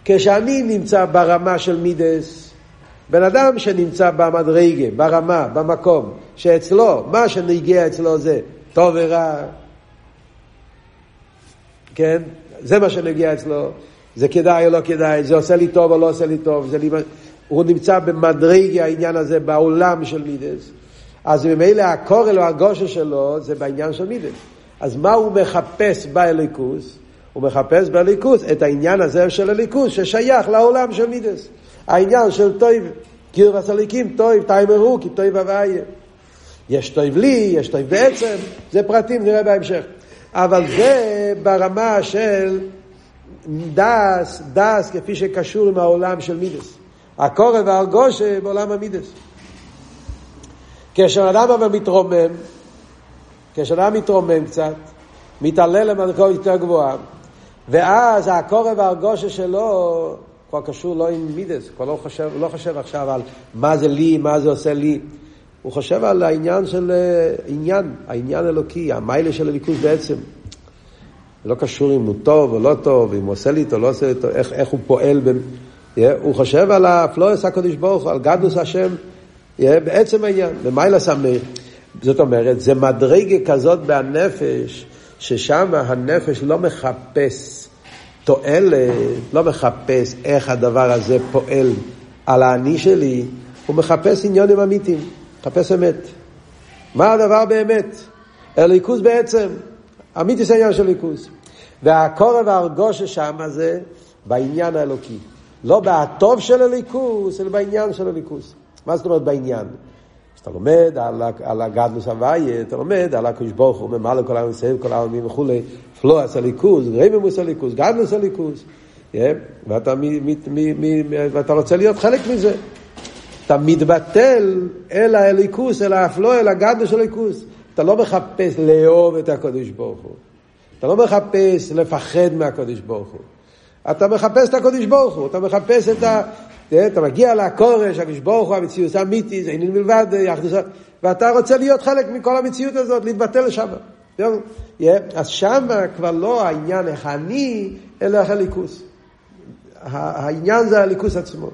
כשאני 0.05 0.63
נמצא 0.63 1.05
ברמה 1.05 1.57
של 1.57 1.77
מידס, 1.77 2.49
בן 3.09 3.23
אדם 3.23 3.59
שנמצא 3.59 4.11
במדרגה, 4.11 4.85
ברמה, 4.95 5.47
במקום, 5.53 6.13
שאצלו, 6.35 7.03
מה 7.11 7.29
שנגיע 7.29 7.87
אצלו 7.87 8.17
זה 8.17 8.39
טוב 8.73 8.95
ורע, 8.97 9.35
כן? 11.95 12.21
זה 12.61 12.79
מה 12.79 12.89
שנגיע 12.89 13.33
אצלו. 13.33 13.71
זה 14.15 14.27
כדאי 14.27 14.65
או 14.65 14.71
לא 14.71 14.79
כדאי, 14.83 15.23
זה 15.23 15.35
עושה 15.35 15.55
לי 15.55 15.67
טוב 15.67 15.91
או 15.91 15.97
לא 15.97 16.09
עושה 16.09 16.25
לי 16.25 16.37
טוב, 16.37 16.67
זה 16.67 16.77
לי... 16.77 16.89
הוא 17.47 17.63
נמצא 17.63 17.99
במדרגי 17.99 18.81
העניין 18.81 19.15
הזה 19.15 19.39
בעולם 19.39 20.05
של 20.05 20.21
מידס. 20.21 20.69
אז 21.25 21.45
ממילא 21.45 21.81
הקורל 21.81 22.39
או 22.39 22.43
הגושר 22.43 22.87
שלו 22.87 23.37
זה 23.41 23.55
בעניין 23.55 23.93
של 23.93 24.05
מידס. 24.05 24.31
אז 24.79 24.95
מה 24.95 25.13
הוא 25.13 25.31
מחפש 25.31 26.05
באליקוס? 26.05 26.97
הוא 27.33 27.43
מחפש 27.43 27.89
באליקוס 27.89 28.43
את 28.51 28.61
העניין 28.61 29.01
הזה 29.01 29.29
של 29.29 29.49
אליקוס 29.49 29.93
ששייך 29.93 30.49
לעולם 30.49 30.91
של 30.91 31.09
מידס. 31.09 31.47
העניין 31.87 32.31
של 32.31 32.59
טויב, 32.59 32.83
קיר 33.31 33.55
וסליקים, 33.55 34.13
טויב, 34.17 34.43
תיימרו, 34.43 34.97
כי 35.01 35.09
טויב 35.09 35.37
הוויה. 35.37 35.81
יש 36.69 36.89
טויב 36.89 37.17
לי, 37.17 37.53
יש 37.57 37.67
טויב 37.67 37.89
בעצם, 37.89 38.35
זה 38.71 38.83
פרטים, 38.83 39.23
נראה 39.23 39.43
בהמשך. 39.43 39.83
אבל 40.33 40.63
זה 40.77 41.33
ברמה 41.43 42.03
של 42.03 42.59
דס, 43.73 44.41
דס 44.53 44.91
כפי 44.91 45.15
שקשור 45.15 45.67
עם 45.67 45.77
העולם 45.77 46.21
של 46.21 46.37
מידס. 46.37 46.73
הקורא 47.17 47.59
והרגושה 47.65 48.39
בעולם 48.41 48.71
המידס. 48.71 49.11
כשאדם 50.95 51.51
אבל 51.51 51.67
מתרומם, 51.67 52.33
כשאדם 53.55 53.93
מתרומם 53.93 54.45
קצת, 54.45 54.73
מתעלה 55.41 55.83
למדרגה 55.83 56.23
יותר 56.23 56.55
גבוהה, 56.55 56.95
ואז 57.69 58.29
הקורא 58.33 58.73
והרגושה 58.77 59.29
שלו 59.29 60.15
כבר 60.49 60.61
קשור 60.61 60.95
לא 60.95 61.09
עם 61.09 61.27
מידס, 61.35 61.69
כבר 61.75 61.85
לא 61.85 61.99
חושב, 62.03 62.29
לא 62.39 62.47
חושב 62.47 62.77
עכשיו 62.77 63.11
על 63.11 63.21
מה 63.53 63.77
זה 63.77 63.87
לי, 63.87 64.17
מה 64.17 64.39
זה 64.39 64.49
עושה 64.49 64.73
לי. 64.73 64.99
הוא 65.61 65.71
חושב 65.71 66.03
על 66.03 66.23
העניין 66.23 66.65
של 66.65 66.91
אה, 66.91 67.35
עניין, 67.47 67.95
העניין 68.07 68.47
אלוקי, 68.47 68.93
המיילה 68.93 69.33
של 69.33 69.47
הליכוז 69.47 69.77
בעצם. 69.81 70.15
זה 71.43 71.49
לא 71.49 71.55
קשור 71.55 71.95
אם 71.95 72.01
הוא 72.01 72.15
טוב 72.23 72.53
או 72.53 72.59
לא 72.59 72.75
טוב, 72.83 73.13
אם 73.13 73.25
הוא 73.25 73.31
עושה 73.31 73.51
לי 73.51 73.65
או 73.71 73.77
לא 73.77 73.89
עושה 73.89 74.07
לי 74.07 74.13
איך, 74.35 74.53
איך 74.53 74.69
הוא 74.69 74.79
פועל. 74.87 75.21
ב... 75.23 75.31
הוא 76.21 76.35
חושב 76.35 76.71
על 76.71 76.85
הפלואס 76.85 77.45
הקדוש 77.45 77.75
ברוך 77.75 78.03
הוא, 78.03 78.11
על 78.11 78.19
גדוס 78.19 78.57
השם, 78.57 78.89
בעצם 79.59 80.23
העניין, 80.23 80.49
במיילה 80.63 80.99
סמך. 80.99 81.41
זאת 82.01 82.19
אומרת, 82.19 82.61
זה 82.61 82.73
מדרגה 82.73 83.35
כזאת 83.45 83.79
בהנפש, 83.79 84.85
ששם 85.19 85.67
הנפש 85.73 86.43
לא 86.43 86.59
מחפש 86.59 87.67
תועלת, 88.23 88.93
לא 89.33 89.43
מחפש 89.43 90.15
איך 90.25 90.49
הדבר 90.49 90.91
הזה 90.91 91.17
פועל 91.31 91.71
על 92.25 92.43
האני 92.43 92.77
שלי, 92.77 93.25
הוא 93.65 93.75
מחפש 93.75 94.25
עניונים 94.25 94.59
אמיתיים, 94.59 95.09
מחפש 95.41 95.71
אמת. 95.71 96.07
מה 96.95 97.13
הדבר 97.13 97.45
באמת? 97.45 97.95
הליכוז 98.57 99.01
בעצם, 99.01 99.47
אמיתיס 100.21 100.51
העניין 100.51 100.73
של 100.73 100.85
ליכוז. 100.85 101.29
והקורב 101.83 102.47
והרגושה 102.47 103.07
שם 103.07 103.37
זה 103.47 103.79
בעניין 104.25 104.75
האלוקי. 104.75 105.17
לא 105.63 105.81
בטוב 105.85 106.39
של 106.39 106.61
הליכוז, 106.61 107.41
אלא 107.41 107.49
בעניין 107.49 107.93
של 107.93 108.07
הליכוז. 108.07 108.53
מה 108.85 108.97
זאת 108.97 109.05
אומרת 109.05 109.21
בעניין? 109.21 109.65
כשאתה 110.35 110.49
לומד 110.51 110.97
על, 110.97 111.21
על 111.43 111.61
הגדלוס 111.61 112.07
הוויה, 112.07 112.61
אתה 112.61 112.75
לומד 112.75 113.15
על 113.15 113.25
הקדוש 113.25 113.51
ברוך 113.51 113.79
הוא, 113.79 113.89
ממלא 113.89 114.21
כל 114.21 114.37
העם 114.37 114.49
ישראל, 114.49 114.77
כל 114.79 114.93
העמים 114.93 115.25
וכולי, 115.25 115.61
פלואס 116.01 116.37
הליכוז, 116.37 116.87
רממוס 116.97 117.39
הליכוז, 117.39 117.75
גדלוס 117.75 118.13
הליכוז, 118.13 118.63
ואתה, 119.67 119.93
ואתה 121.31 121.53
רוצה 121.53 121.77
להיות 121.77 121.97
חלק 121.97 122.19
מזה. 122.33 122.55
אתה 123.45 123.57
מתבטל 123.57 124.59
אל 124.91 125.15
הליכוס, 125.15 125.81
אל 125.81 125.93
האפלו, 125.93 126.33
אל 126.33 126.47
הגדלוס 126.47 126.89
של 126.89 126.99
הליכוס. 126.99 127.45
אתה 127.73 127.83
לא 127.83 127.97
מחפש 127.97 128.53
לאהוב 128.59 129.15
את 129.15 129.29
הקדוש 129.29 129.69
ברוך 129.69 129.99
הוא. 130.03 130.15
אתה 130.79 130.87
לא 130.87 130.95
מחפש 130.95 131.71
לפחד 131.71 132.33
מהקדוש 132.33 132.79
ברוך 132.79 133.11
הוא. 133.11 133.21
אתה 133.91 134.07
מחפש 134.07 134.49
את 134.49 134.53
הקדוש 134.53 134.85
ברוך 134.85 135.15
הוא, 135.15 135.27
אתה 135.27 135.39
מחפש 135.39 135.89
את 135.89 136.03
ה... 136.03 136.21
אתה 136.73 137.01
מגיע 137.01 137.35
לקורש, 137.35 137.99
הקדוש 137.99 138.19
ברוך 138.19 138.47
הוא, 138.47 138.55
המציאות 138.55 138.95
האמיתית, 138.95 139.45
זה 139.45 139.51
עניין 139.51 139.71
מלבד, 139.71 140.07
ואתה 141.03 141.31
רוצה 141.31 141.57
להיות 141.57 141.81
חלק 141.81 142.05
מכל 142.09 142.37
המציאות 142.37 142.75
הזאת, 142.75 143.05
להתבטל 143.05 143.45
לשם. 143.45 143.67
אז 145.15 145.27
שם 145.27 145.67
כבר 145.95 146.11
לא 146.11 146.45
העניין 146.45 146.87
איך 146.87 147.05
אני, 147.05 147.73
אלא 148.01 148.19
איך 148.19 148.29
הליכוס. 148.29 148.83
העניין 149.81 150.67
זה 150.67 150.83
הליכוס 150.83 151.15
עצמו. 151.15 151.49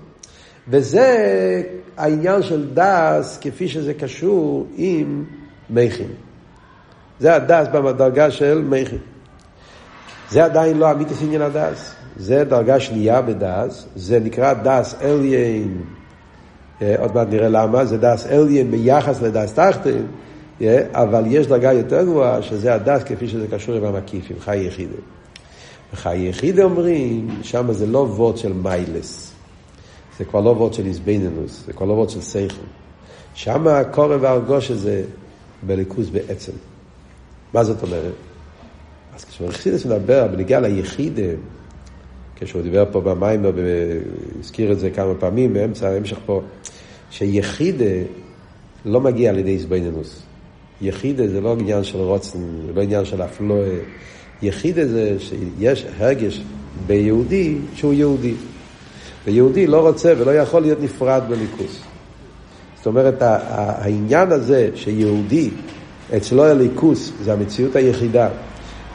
וזה 0.67 1.63
העניין 1.97 2.43
של 2.43 2.67
דס, 2.73 3.37
כפי 3.41 3.67
שזה 3.67 3.93
קשור 3.93 4.67
עם 4.75 5.25
מייכין. 5.69 6.11
זה 7.19 7.35
הדס 7.35 7.67
בדרגה 7.67 8.31
של 8.31 8.61
מייכין. 8.61 8.99
זה 10.29 10.45
עדיין 10.45 10.77
לא 10.77 10.91
אמיתיס 10.91 11.21
עניין 11.21 11.41
הדס. 11.41 11.95
זה 12.17 12.43
דרגה 12.43 12.79
שנייה 12.79 13.21
בדס, 13.21 13.85
זה 13.95 14.19
נקרא 14.19 14.53
דס 14.53 14.95
אליין, 15.01 15.81
אה, 16.81 16.95
עוד 16.99 17.15
מעט 17.15 17.27
נראה 17.29 17.49
למה, 17.49 17.85
זה 17.85 17.97
דס 17.97 18.27
אליין 18.27 18.71
ביחס 18.71 19.21
לדס 19.21 19.53
תחתן, 19.53 20.05
אה, 20.61 20.83
אבל 20.93 21.23
יש 21.27 21.47
דרגה 21.47 21.73
יותר 21.73 22.03
גבוהה, 22.03 22.41
שזה 22.41 22.73
הדס 22.73 23.03
כפי 23.03 23.27
שזה 23.27 23.47
קשור 23.47 23.75
עם 23.75 23.83
המקיפים, 23.83 24.37
חי 24.39 24.57
יחידה. 24.57 24.97
וחי 25.93 26.17
יחידה 26.17 26.63
אומרים, 26.63 27.27
שם 27.41 27.73
זה 27.73 27.87
לא 27.87 27.99
וורד 27.99 28.37
של 28.37 28.53
מיילס, 28.53 29.33
זה 30.17 30.25
כבר 30.25 30.41
לא 30.41 30.49
וורד 30.49 30.73
של 30.73 30.85
איזבנינוס, 30.85 31.63
זה 31.65 31.73
כבר 31.73 31.85
לא 31.85 31.93
וורד 31.93 32.09
של 32.09 32.21
סייכל. 32.21 32.55
שם 33.33 33.67
הקורא 33.67 34.15
והרגוש 34.21 34.71
הזה 34.71 35.03
בליכוז 35.63 36.09
בעצם. 36.09 36.51
מה 37.53 37.63
זאת 37.63 37.83
אומרת? 37.83 38.13
אז 39.15 39.25
כשמרחידס 39.25 39.85
מדבר 39.85 40.27
בנגיעה 40.27 40.61
ליחידה, 40.61 41.31
כשהוא 42.35 42.61
דיבר 42.61 42.85
פה 42.91 43.01
במים, 43.01 43.45
הזכיר 44.39 44.71
את 44.71 44.79
זה 44.79 44.89
כמה 44.89 45.15
פעמים 45.19 45.53
באמצע 45.53 45.89
ההמשך 45.89 46.17
פה, 46.25 46.41
שיחידה 47.11 47.85
לא 48.85 49.01
מגיע 49.01 49.29
על 49.29 49.37
ידי 49.37 49.51
איזבנינוס. 49.51 50.21
יחידה 50.81 51.27
זה 51.27 51.41
לא 51.41 51.55
עניין 51.59 51.83
של 51.83 51.97
רוצן, 51.97 52.39
זה 52.67 52.73
לא 52.73 52.81
עניין 52.81 53.05
של 53.05 53.21
אפלואה. 53.21 53.77
יחידה 54.41 54.87
זה 54.87 55.15
שיש 55.19 55.85
הרגש 55.97 56.41
ביהודי 56.87 57.55
שהוא 57.75 57.93
יהודי. 57.93 58.33
ויהודי 59.25 59.67
לא 59.67 59.87
רוצה 59.87 60.13
ולא 60.17 60.31
יכול 60.31 60.61
להיות 60.61 60.79
נפרד 60.81 61.23
בליכוס. 61.29 61.88
זאת 62.79 62.87
אומרת, 62.87 63.15
העניין 63.21 64.31
הזה 64.31 64.69
שיהודי, 64.75 65.49
אצלו 66.17 66.43
הליכוס 66.43 67.11
זה 67.23 67.33
המציאות 67.33 67.75
היחידה, 67.75 68.29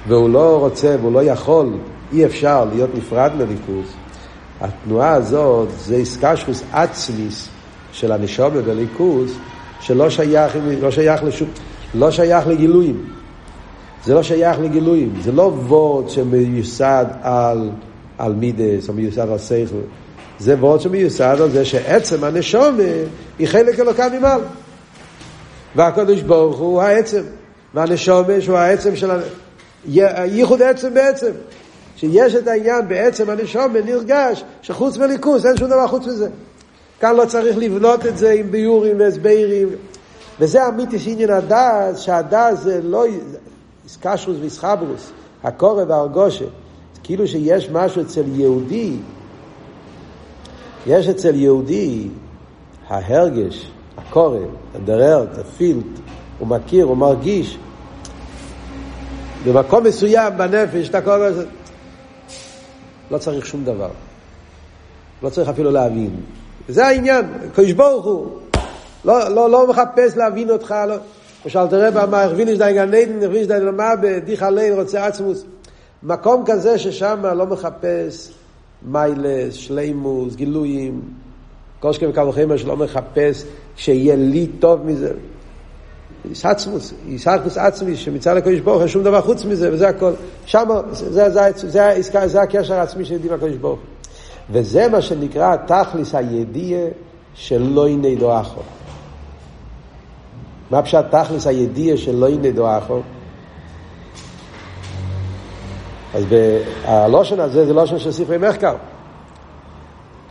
והוא 0.09 0.31
לא 0.31 0.59
רוצה 0.59 0.97
והוא 1.01 1.12
לא 1.12 1.23
יכול 1.23 1.73
אי 2.12 2.25
אפשר 2.25 2.64
להיות 2.64 2.90
נפרד 2.94 3.33
מליכוז, 3.35 3.87
התנועה 4.61 5.12
הזאת 5.12 5.68
זה 5.79 5.97
איסקשוס 5.97 6.62
עצמיס 6.73 7.49
של 7.92 8.12
הנשומה 8.12 8.62
בליכוז, 8.62 9.38
שלא 9.81 10.11
שייך, 10.11 10.57
לא 10.83 10.90
שייך 10.90 11.25
לשום, 11.25 11.49
לא 11.94 12.11
שייך 12.11 12.47
לגילויים. 12.47 13.05
זה 14.05 14.14
לא 14.14 14.23
שייך 14.23 14.61
לגילויים, 14.61 15.14
זה 15.23 15.33
לא 15.33 15.42
וורד 15.42 16.09
שמיוסד 16.09 17.07
על, 17.23 17.70
על 18.18 18.35
מידס 18.35 18.88
או 18.88 18.94
מיוסד 18.94 19.29
על 19.29 19.38
שכל. 19.38 19.77
זה 20.38 20.55
וורד 20.55 20.81
שמיוסד 20.81 21.37
על 21.40 21.51
זה 21.51 21.64
שעצם 21.64 22.25
הנשומה 22.25 22.83
היא 23.38 23.49
חלק 23.49 23.81
אלוקה 23.81 24.09
ממעל. 24.09 24.40
והקדוש 25.77 26.23
ברוך 26.23 26.59
הוא 26.59 26.83
העצם, 26.83 27.23
והנשומה 27.75 28.40
שהוא 28.40 28.59
העצם 28.59 28.97
של. 28.97 29.11
ייחוד 29.87 30.62
עצם 30.62 30.94
בעצם. 30.94 31.31
שיש 31.97 32.35
את 32.35 32.49
העניין 32.49 32.88
בעצם 32.88 33.31
הנשום 33.31 33.77
נרגש 33.85 34.44
שחוץ 34.62 34.97
מליכוס 34.97 35.47
אין 35.47 35.57
שום 35.57 35.68
דבר 35.68 35.87
חוץ 35.87 36.07
מזה. 36.07 36.29
כאן 37.01 37.16
לא 37.16 37.25
צריך 37.25 37.57
לבנות 37.59 38.07
את 38.07 38.18
זה 38.18 38.33
עם 38.33 38.51
ביורים 38.51 38.99
והסברים. 38.99 39.68
וזה 40.40 40.68
אמיתי 40.68 40.99
שעניין 40.99 41.31
הדס, 41.31 41.99
שהדס 41.99 42.61
זה 42.61 42.81
לא 42.83 43.05
איסקשרוס 43.85 44.37
ואיסחברוס, 44.40 45.11
הקורא 45.44 45.85
והרגושה. 45.88 46.44
כאילו 47.03 47.29
שיש 47.29 47.70
משהו 47.70 48.03
אצל 48.03 48.23
יהודי, 48.35 48.97
יש 50.87 51.09
אצל 51.09 51.35
יהודי 51.35 52.09
ההרגש, 52.88 53.70
הקורא, 53.97 54.38
הדררת, 54.75 55.38
הפילט, 55.38 55.85
הוא 56.38 56.49
מכיר, 56.49 56.85
הוא 56.85 56.97
מרגיש. 56.97 57.59
במקום 59.44 59.85
מסוים 59.85 60.33
בנפש, 60.37 60.88
את 60.88 60.94
הקורא 60.94 61.16
הזה. 61.16 61.47
לא 63.11 63.18
צריך 63.18 63.47
שום 63.47 63.64
דבר. 63.64 63.90
לא 65.23 65.31
צריך 65.31 65.49
אפילו 65.49 65.70
להבין. 65.70 66.20
זה 66.68 66.87
העניין, 66.87 67.25
קדוש 67.55 67.73
ברוך 67.73 68.05
הוא. 68.05 68.27
לא, 69.05 69.29
לא, 69.29 69.51
לא 69.51 69.68
מחפש 69.68 70.16
להבין 70.16 70.51
אותך, 70.51 70.75
לא. 70.88 70.97
למשל 71.44 71.66
תראה 71.66 71.90
במה, 71.90 72.23
הרביניש 72.23 72.59
די 72.59 72.73
גן 72.75 72.94
עדן, 72.94 73.23
הרביניש 73.23 73.47
די 73.47 73.61
למה, 73.61 73.97
בדיחה 73.97 74.51
ליל 74.51 74.73
רוצה 74.73 75.07
עצמוס. 75.07 75.44
מקום 76.03 76.44
כזה 76.47 76.79
ששם 76.79 77.27
לא 77.37 77.47
מחפש 77.47 78.33
מיילס, 78.85 79.55
שלימוס, 79.55 80.35
גילויים, 80.35 81.01
כל 81.81 81.92
שקם 81.92 82.11
וקו 82.11 82.27
וחמר 82.29 82.57
שלא 82.57 82.77
מחפש 82.77 83.44
שיהיה 83.77 84.16
לי 84.16 84.47
טוב 84.47 84.87
מזה. 84.87 85.12
עצמוס, 86.44 86.94
איסחקוס 87.07 87.59
עצמי, 87.59 87.97
שמצד 87.97 88.37
הקדוש 88.37 88.61
ברוך 88.61 88.81
הוא 88.81 88.87
שום 88.87 89.03
דבר 89.03 89.20
חוץ 89.20 89.44
מזה, 89.44 89.73
וזה 89.73 89.88
הכל. 89.88 90.12
שם, 90.47 90.68
זה, 90.92 91.31
זה, 91.31 91.31
זה, 91.31 91.68
זה, 92.03 92.27
זה, 92.27 92.42
הקשר 92.42 92.75
העצמי 92.75 93.05
של 93.05 93.14
ידיעים 93.14 93.35
הקדוש 93.35 93.57
ברוך 93.57 93.81
הוא. 93.81 93.88
וזה 94.51 94.88
מה 94.88 95.03
שנקרא 95.03 95.57
תכליס 95.57 96.14
הידיעה 96.14 96.88
שלא 97.35 97.88
ינדו 97.88 98.40
אחו. 98.40 98.61
מה 100.70 100.83
פשוט 100.83 101.05
תכליס 101.11 101.47
הידיעה 101.47 101.97
שלא 101.97 102.29
ינדו 102.29 102.79
אחו? 102.79 103.01
אז 106.14 106.24
הלושן 106.85 107.40
הזה 107.40 107.66
זה 107.66 107.72
לושן 107.72 107.98
של 107.98 108.12
ספרי 108.12 108.38
מחקר. 108.38 108.74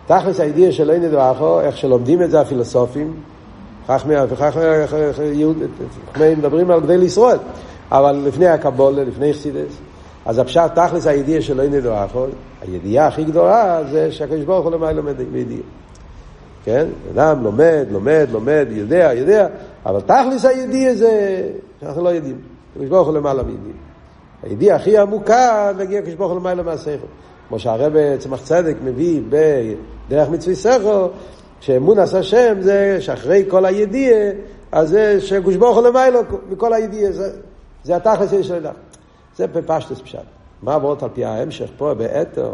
תכלס 0.08 0.40
הידיעה 0.40 0.72
של 0.72 0.92
אין 0.92 1.04
נדבכו, 1.04 1.62
איך 1.62 1.78
שלומדים 1.78 2.22
את 2.24 2.32
זה 2.32 2.42
הפילוסופים, 2.42 3.14
חכמי, 3.88 4.16
מדברים 6.38 6.72
על 6.72 6.82
גדי 6.82 6.98
לישראל, 6.98 7.38
אבל 7.92 8.24
לפני 8.28 8.48
הקבולה, 8.48 9.04
לפני 9.04 9.34
חסידס, 9.34 9.78
אז 10.26 10.40
הפשט 10.40 10.76
תכלס 10.76 11.08
הידיעה 11.08 11.42
של 11.42 11.62
אין 11.62 11.74
נדבכו, 11.74 12.26
הידיעה 12.62 13.08
הכי 13.08 13.24
גדולה 13.24 13.82
זה 13.92 14.12
שהקדוש 14.12 14.44
ברוך 14.46 14.66
הוא 14.66 14.72
למעלה 14.72 14.94
לומד 14.94 15.18
בידיעה. 15.32 15.64
כן? 16.66 16.86
אדם 17.14 17.44
לומד, 17.44 17.86
לומד, 17.92 18.28
לומד, 18.32 18.68
יודע, 18.70 19.12
יודע, 19.14 19.48
אבל 19.86 20.02
תכלס 20.02 20.46
הידיעה 20.46 20.96
זה 20.96 21.44
שאנחנו 21.82 22.04
לא 22.04 22.10
יודעים. 22.10 22.38
הקדוש 22.72 22.90
ברוך 22.90 23.08
הוא 23.08 23.16
למעלה 23.18 23.44
מידיעה. 23.44 23.93
הידיעה 24.44 24.76
הכי 24.76 24.98
עמוקה, 24.98 25.72
נגיע 25.78 26.00
הקדוש 26.00 26.14
ברוך 26.14 26.32
הוא 26.32 26.40
למעלה 26.40 26.64
מהספר. 26.64 27.08
כמו 27.48 27.60
שהרבא 27.60 28.18
צמח 28.18 28.42
צדק 28.42 28.76
מביא 28.84 29.22
בדרך 29.30 30.30
מצווי 30.30 30.56
סכו, 30.56 31.08
שאמון 31.60 32.00
עשה 32.00 32.20
השם 32.20 32.58
זה 32.62 32.98
שאחרי 33.00 33.46
כל 33.48 33.66
הידיעה, 33.66 34.32
אז 34.72 34.90
זה 34.90 35.22
שגוש 35.22 35.56
ברוך 35.56 35.78
הוא 35.78 35.88
למעלה 35.88 36.20
מכל 36.50 36.74
הידיעה, 36.74 37.12
זה, 37.12 37.32
זה 37.84 37.96
התכלס 37.96 38.30
של 38.42 38.56
אדם. 38.56 38.74
זה 39.36 39.48
בפשטוס 39.48 40.02
פשט. 40.02 40.20
מה 40.64 40.74
עברות 40.74 41.04
על 41.04 41.10
פי 41.14 41.26
ההמשך 41.26 41.70
פה 41.78 41.94
באתר, 41.94 42.52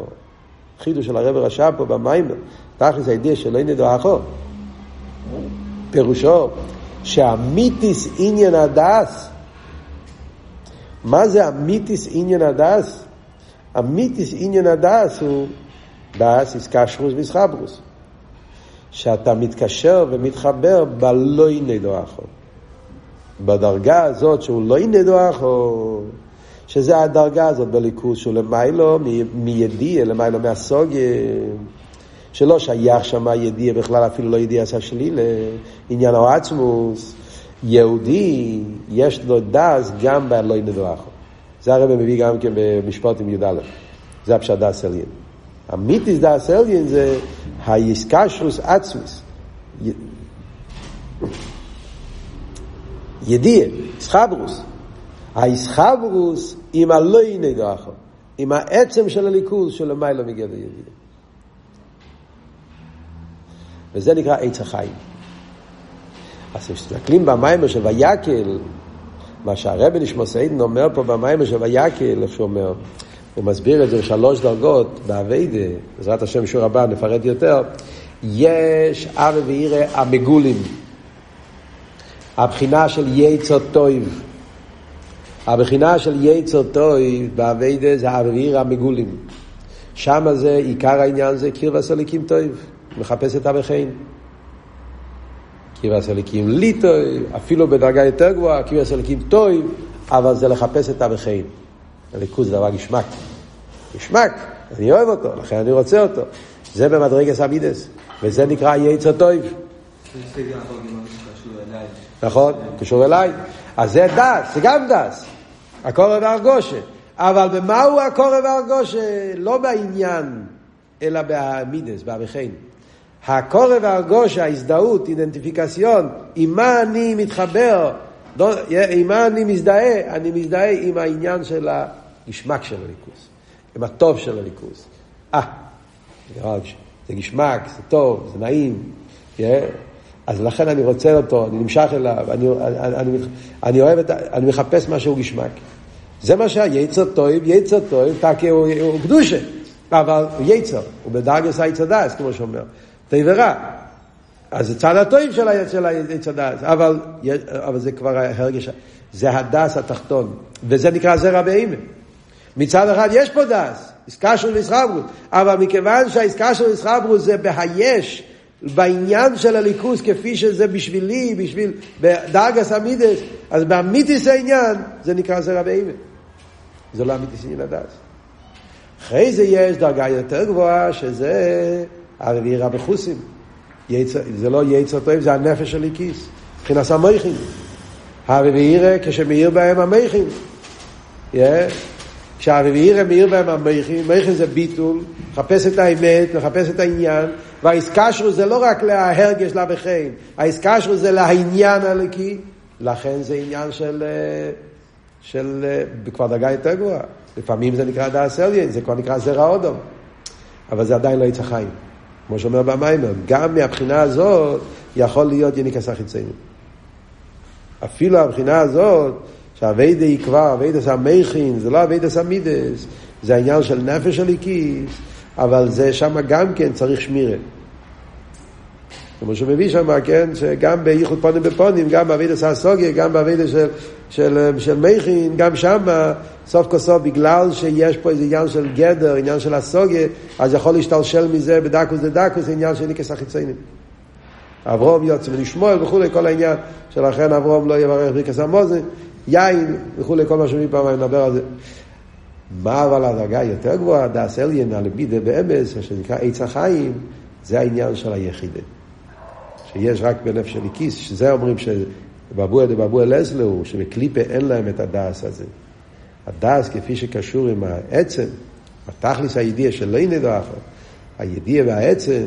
חידוש 0.80 1.06
של 1.06 1.18
הרב 1.18 1.36
רש"ב 1.36 1.72
פה 1.78 1.86
במיימר, 1.86 2.36
תכלס 2.78 3.08
הידיעה 3.08 3.36
של 3.36 3.56
אין 3.56 3.70
ידו 3.70 3.96
אחו. 3.96 4.18
פירושו 5.92 6.50
שהמיתיס 7.04 8.08
עניין 8.20 8.56
הדס, 8.56 9.29
מה 11.04 11.28
זה 11.28 11.48
המיתיס 11.48 12.08
עניין 12.12 12.42
הדס? 12.42 13.04
אמיתיס 13.80 14.34
עניין 14.38 14.68
הדס 14.68 15.22
הוא 15.22 15.48
דס 16.18 16.56
איסקשרוס 16.56 17.14
ויסחברוס. 17.16 17.82
שאתה 18.92 19.34
מתקשר 19.34 20.06
ומתחבר 20.10 20.86
בלא 20.86 21.50
נדו 21.66 22.04
אחו. 22.04 22.22
בדרגה 23.46 24.04
הזאת 24.04 24.42
שהוא 24.42 24.62
לא 24.68 24.80
נדו 24.80 25.30
אחו, 25.30 26.02
שזה 26.68 26.98
הדרגה 26.98 27.48
הזאת 27.48 27.68
בליכוז 27.68 28.18
שהוא 28.18 28.34
למיילו 28.34 29.00
מידיע, 29.34 30.06
למיילו 30.06 30.40
מהסוגיה. 30.40 31.02
שלא 32.34 32.60
שייך 32.60 33.06
שם 33.06 33.28
ידיע 33.36 33.74
בכלל, 33.74 34.06
אפילו 34.06 34.30
לא 34.30 34.38
ידיע 34.38 34.64
עשה 34.64 34.82
שלילה, 34.82 35.22
עניין 35.90 36.16
העצמוס. 36.16 37.16
יהודי, 37.64 38.64
יש 38.92 39.26
לו 39.26 39.40
דס 39.40 39.92
גם 40.02 40.30
באלוהי 40.30 40.62
נדרחו. 40.62 41.10
זה 41.64 41.74
הרב 41.74 41.96
מביא 41.96 42.26
גם 42.26 42.40
כן 42.40 42.52
במשפט 42.56 43.22
עם 43.22 43.30
י"א. 43.30 43.54
זה 44.26 44.36
הפשט 44.36 44.58
דס 44.60 44.86
אליין. 44.86 45.06
המיתיס 45.70 46.20
דס 46.20 46.50
אליין 46.50 46.88
זה 46.88 47.20
היסקשרוס 47.68 48.60
עצמוס. 48.60 49.22
ידיע, 53.28 53.68
סחברוס. 54.00 54.62
היסחברוס 55.36 56.56
עם 56.74 56.92
הלוי 56.92 57.38
נדרחו. 57.38 57.92
עם 58.38 58.52
העצם 58.52 59.10
של 59.10 59.28
הליכוז 59.28 59.74
של 59.74 59.88
למעלה 59.88 60.24
מגדר 60.24 60.54
ידיע. 60.54 60.94
וזה 63.94 64.14
נקרא 64.14 64.36
עץ 64.36 64.62
החיים. 64.62 64.94
אז 66.56 66.66
כשמסתכלים 66.66 67.26
במיימר 67.26 67.68
של 67.68 67.88
ויקל, 67.88 68.60
מה 69.46 69.56
שהרבי 69.56 70.00
נשמוס 70.00 70.36
עדן 70.36 70.60
אומר 70.62 70.88
פה 70.94 71.04
במיימר 71.04 71.46
של 71.46 71.64
ויקל, 71.64 72.24
איך 72.24 72.34
שהוא 72.34 72.44
אומר, 72.44 72.74
הוא 73.36 73.46
מסביר 73.46 73.84
את 73.84 73.90
זה 73.90 73.98
בשלוש 73.98 74.40
דרגות, 74.40 75.00
באביידה, 75.08 75.76
בעזרת 75.98 76.22
השם 76.22 76.48
שיעור 76.48 76.66
הבא 76.66 76.86
נפרט 76.86 77.26
יותר, 77.26 77.62
יש 78.24 79.08
אבי 79.16 79.40
ואירא 79.46 79.86
המגולים, 79.94 80.64
הבחינה 82.38 82.90
של 82.90 83.20
יצר 83.20 83.60
טויב. 83.72 84.22
הבחינה 85.48 86.00
של 86.00 86.26
יצר 86.26 86.64
טויב 86.64 87.32
באביידה 87.36 87.98
זה 87.98 88.20
אבי 88.20 88.30
ואירא 88.30 88.60
המגולים. 88.60 89.16
שם 89.96 90.28
זה, 90.34 90.56
עיקר 90.56 91.02
העניין 91.02 91.38
זה 91.38 91.52
קיר 91.52 91.72
וסליקים 91.76 92.24
טויב, 92.28 92.66
מחפש 92.98 93.36
את 93.36 93.48
חיים. 93.62 93.90
קיבס 95.82 96.10
הליקים 96.10 96.50
ליטוי, 96.50 97.24
אפילו 97.36 97.68
בדרגה 97.68 98.06
יותר 98.06 98.32
גבוהה, 98.32 98.64
קיבס 98.64 98.92
הליקים 98.92 99.20
טוי, 99.30 99.62
אבל 100.12 100.36
זה 100.36 100.48
לחפש 100.48 100.90
את 100.90 101.02
אבחיים. 101.02 101.46
הליכוז 102.14 102.48
זה 102.48 102.54
דבר 102.54 102.70
גשמק. 102.70 103.06
גשמק, 103.96 104.32
אני 104.78 104.92
אוהב 104.92 105.08
אותו, 105.08 105.36
לכן 105.36 105.56
אני 105.56 105.72
רוצה 105.72 106.02
אותו. 106.02 106.22
זה 106.74 106.90
במדרגס 106.90 107.42
אמידס, 107.42 107.88
וזה 108.24 108.46
נקרא 108.46 108.76
יצר 108.76 109.12
טויב. 109.12 109.54
נכון, 112.24 112.54
קשור 112.80 113.06
אליי. 113.06 113.32
אז 113.78 113.92
זה 113.92 114.08
דס, 114.16 114.54
זה 114.54 114.60
גם 114.64 114.88
דס. 114.90 115.26
הקורב 115.84 116.22
והרגושה. 116.22 116.80
אבל 117.18 117.48
במהו 117.48 118.00
הקורב 118.00 118.44
והרגושה? 118.44 119.34
לא 119.36 119.58
בעניין, 119.58 120.44
אלא 121.02 121.22
באמידס, 121.22 122.04
באבחיים. 122.04 122.52
הקורא 123.28 123.76
והרגוש, 123.82 124.38
ההזדהות, 124.38 125.10
אידנטיפיקציון, 125.10 126.10
עם 126.36 126.50
מה 126.50 126.82
אני 126.82 127.16
מתחבר, 127.16 127.92
לא, 128.38 128.54
עם 128.90 129.08
מה 129.08 129.28
אני 129.28 129.44
מזדהה, 129.44 130.16
אני 130.16 130.32
מזדהה 130.32 130.72
עם 130.72 130.98
העניין 130.98 131.44
של 131.44 131.68
הגשמק 131.68 132.64
של 132.64 132.76
הליכוס, 132.76 133.28
עם 133.76 133.84
הטוב 133.84 134.20
של 134.20 134.40
הליכוס. 134.40 134.86
אה, 135.34 135.42
זה 137.08 137.14
גשמק, 137.14 137.62
זה 137.68 137.82
טוב, 137.90 138.30
זה 138.34 138.40
נעים, 138.40 138.84
yeah. 139.38 139.42
אז 140.28 140.42
לכן 140.42 140.68
אני 140.68 140.84
רוצה 140.84 141.14
אותו, 141.14 141.48
אני 141.48 141.58
נמשך 141.58 141.88
אליו, 141.94 142.26
אני, 142.32 142.48
אני, 142.50 142.96
אני, 142.96 143.18
אני 143.64 143.82
אוהב 143.82 144.00
את, 144.00 144.12
אני 144.12 144.46
מחפש 144.46 144.90
משהו 144.90 145.16
גשמק. 145.16 145.52
זה 146.22 146.36
מה 146.36 146.50
שהיצר 146.50 147.06
טוב, 147.06 147.30
יצר 147.44 147.80
טוב, 147.90 148.10
הוא, 148.50 148.68
הוא 148.82 149.00
קדושה, 149.04 149.38
אבל 149.92 150.26
הוא 150.38 150.46
יצר, 150.54 150.82
הוא 151.04 151.14
בדרגס 151.14 151.60
היצר 151.60 151.86
דס, 151.86 152.16
כמו 152.18 152.34
שאומר. 152.34 152.64
טוב 153.10 153.20
ורע. 153.26 153.54
אז 154.52 154.68
זה 154.68 154.80
צד 154.80 154.96
הטוב 154.96 155.20
של 155.32 155.86
העץ 155.86 156.28
הדס, 156.28 156.64
אבל, 156.64 157.00
אבל 157.50 157.80
זה 157.80 157.92
כבר 157.92 158.18
הרגש, 158.18 158.70
זה 159.14 159.38
הדס 159.38 159.78
התחתון, 159.78 160.36
וזה 160.68 160.92
נקרא 160.92 161.18
זרע 161.18 161.42
באימן. 161.42 161.76
מצד 162.58 162.90
אחד 162.90 163.10
יש 163.12 163.30
פה 163.30 163.46
דס, 163.46 163.92
עסקה 164.08 164.38
של 164.38 164.60
מסחברות, 164.60 165.06
אבל 165.32 165.56
מכיוון 165.58 166.10
שהעסקה 166.10 166.56
של 166.56 166.74
מסחברות 166.74 167.22
זה 167.22 167.38
בהיש, 167.38 168.24
בעניין 168.62 169.36
של 169.36 169.56
הליכוס 169.56 170.02
כפי 170.02 170.36
שזה 170.36 170.68
בשבילי, 170.68 171.36
בשביל 171.36 171.72
דאגס 172.32 172.72
אמידס, 172.72 173.20
אז 173.52 173.64
באמיתיס 173.64 174.28
העניין 174.28 174.76
זה 175.04 175.14
נקרא 175.14 175.42
זרע 175.42 175.64
באימן. 175.64 175.92
זה 176.94 177.06
לא 177.06 177.16
אמיתיס 177.16 177.44
עניין 177.44 177.62
הדס. 177.62 177.94
אחרי 179.02 179.32
זה 179.32 179.44
יש 179.44 179.78
דרגה 179.78 180.08
יותר 180.08 180.44
גבוהה 180.44 180.94
שזה 180.94 181.84
הרביעי 182.20 182.58
רבי 182.58 182.78
חוסים. 182.78 183.18
זה 184.38 184.50
לא 184.50 184.64
יצר 184.64 185.00
טוב, 185.00 185.20
זה 185.20 185.34
הנפש 185.34 185.72
של 185.72 185.84
הכיס. 185.84 186.28
מבחינת 186.60 186.92
המייכין. 186.92 187.36
הרביעי 188.28 189.00
כשמאיר 189.02 189.50
בהם 189.50 189.80
המייכין. 189.80 190.26
כשהרביעי 192.40 193.04
מאיר 193.04 193.28
בהם 193.28 193.50
המייכין, 193.50 194.08
מייכין 194.08 194.34
זה 194.34 194.48
ביטול, 194.48 195.02
מחפש 195.32 195.68
את 195.68 195.80
האמת, 195.80 196.36
מחפש 196.36 196.70
את 196.70 196.80
העניין, 196.80 197.26
והאיסקשרו 197.64 198.32
זה 198.32 198.46
לא 198.46 198.64
רק 198.64 198.84
להרגש 198.84 199.52
לבחין, 199.52 200.12
האיסקשרו 200.38 200.96
זה 200.96 201.12
לעניין 201.12 201.82
הלקי, 201.82 202.38
לכן 202.80 203.22
זה 203.22 203.36
עניין 203.36 203.72
של, 203.72 204.04
של 205.22 205.66
כבר 206.14 206.28
דרגה 206.28 206.52
יותר 206.52 206.74
גבוהה. 206.74 207.02
לפעמים 207.38 207.76
זה 207.76 207.86
נקרא 207.86 208.10
דאס 208.10 208.40
אליין, 208.40 208.72
זה 208.72 208.82
כבר 208.82 208.96
נקרא 208.96 209.18
זרע 209.18 209.48
אודום, 209.48 209.78
אבל 210.72 210.86
זה 210.86 210.96
עדיין 210.96 211.20
לא 211.20 211.26
יצא 211.26 211.44
חיים. 211.44 211.70
כמו 212.30 212.40
שאומר 212.40 212.62
במיימר, 212.62 213.12
גם 213.28 213.56
מהבחינה 213.56 214.02
הזאת 214.02 214.62
יכול 214.96 215.26
להיות 215.26 215.58
יניקס 215.58 215.90
החיציינים. 215.90 216.34
אפילו 217.86 218.20
הבחינה 218.20 218.60
הזאת, 218.60 219.14
שהאביידה 219.56 220.06
היא 220.06 220.24
כבר, 220.24 220.54
אביידס 220.54 220.88
המכין, 220.88 221.60
זה 221.60 221.70
לא 221.70 221.84
אביידס 221.84 222.18
המידס, 222.18 222.86
זה 223.24 223.36
העניין 223.36 223.64
של 223.64 223.82
נפש 223.82 224.20
הליקיס, 224.20 224.92
אבל 225.38 225.70
זה 225.70 225.94
שם 225.94 226.22
גם 226.28 226.54
כן 226.54 226.74
צריך 226.74 227.02
שמירה. 227.02 227.38
כמו 229.20 229.36
שמביא 229.36 229.70
שם, 229.70 230.02
כן, 230.04 230.30
שגם 230.36 230.84
בייחוד 230.84 231.20
פונים 231.22 231.44
בפונים, 231.44 231.90
גם 231.90 232.08
באבידס 232.08 232.44
הסוגיה, 232.44 232.92
גם 232.92 233.14
באבידס 233.14 233.50
של, 233.50 233.68
של, 234.10 234.52
של 234.58 234.80
מכין, 234.80 235.34
גם 235.38 235.56
שם, 235.56 235.86
סוף 236.48 236.68
כל 236.68 236.78
סוף, 236.78 237.02
בגלל 237.02 237.52
שיש 237.52 237.98
פה 237.98 238.10
איזה 238.10 238.24
עניין 238.24 238.48
של 238.48 238.68
גדר, 238.76 239.16
עניין 239.16 239.40
של 239.40 239.54
הסוגיה, 239.54 240.08
אז 240.40 240.54
יכול 240.54 240.74
להשתלשל 240.74 241.28
מזה 241.28 241.62
בדקוס 241.62 242.00
דדקוס, 242.00 242.50
עניין 242.50 242.76
של 242.76 242.86
ניקס 242.86 243.12
החיציינים. 243.12 243.56
אברום 244.66 245.04
יוצא 245.04 245.32
ולשמואל 245.32 245.84
וכולי, 245.84 246.10
כל 246.12 246.26
העניין 246.28 246.58
שלכן 246.90 247.34
אברום 247.34 247.68
לא 247.68 247.80
יברך 247.80 248.14
ברכס 248.14 248.40
המוזן, 248.40 248.80
יין 249.28 249.78
וכולי, 250.00 250.26
כל 250.28 250.38
מה 250.38 250.48
שמפעם 250.48 250.88
נדבר 250.88 251.24
על 251.24 251.34
זה. 251.34 251.42
מה 252.64 252.86
אבל 252.86 253.06
הדרגה 253.06 253.44
יותר 253.44 253.76
גבוהה, 253.76 254.08
דאס 254.08 254.40
אליין, 254.40 254.74
הלבידה 254.74 255.20
באמס, 255.20 255.74
שנקרא 255.82 256.18
עץ 256.22 256.42
החיים, 256.42 256.94
זה 257.44 257.60
העניין 257.60 257.96
של 257.96 258.14
היחידה. 258.14 258.62
שיש 259.74 260.02
רק 260.02 260.18
בנפש 260.24 260.56
הליקיס, 260.56 260.96
שזה 260.96 261.32
אומרים 261.32 261.58
שבבוע 262.34 262.66
דבבוע 262.66 263.06
לזלו, 263.06 263.62
שבקליפה 263.64 264.22
אין 264.22 264.46
להם 264.46 264.68
את 264.68 264.80
הדס 264.80 265.24
הזה. 265.24 265.46
הדס 266.28 266.70
כפי 266.70 266.96
שקשור 266.96 267.48
עם 267.48 267.64
העצם, 267.64 268.28
התכלס 268.88 269.38
הידיע 269.38 269.72
של 269.72 269.90
לא 269.90 270.00
נדח, 270.00 270.44
הידיע 271.20 271.64
והעצם, 271.68 272.24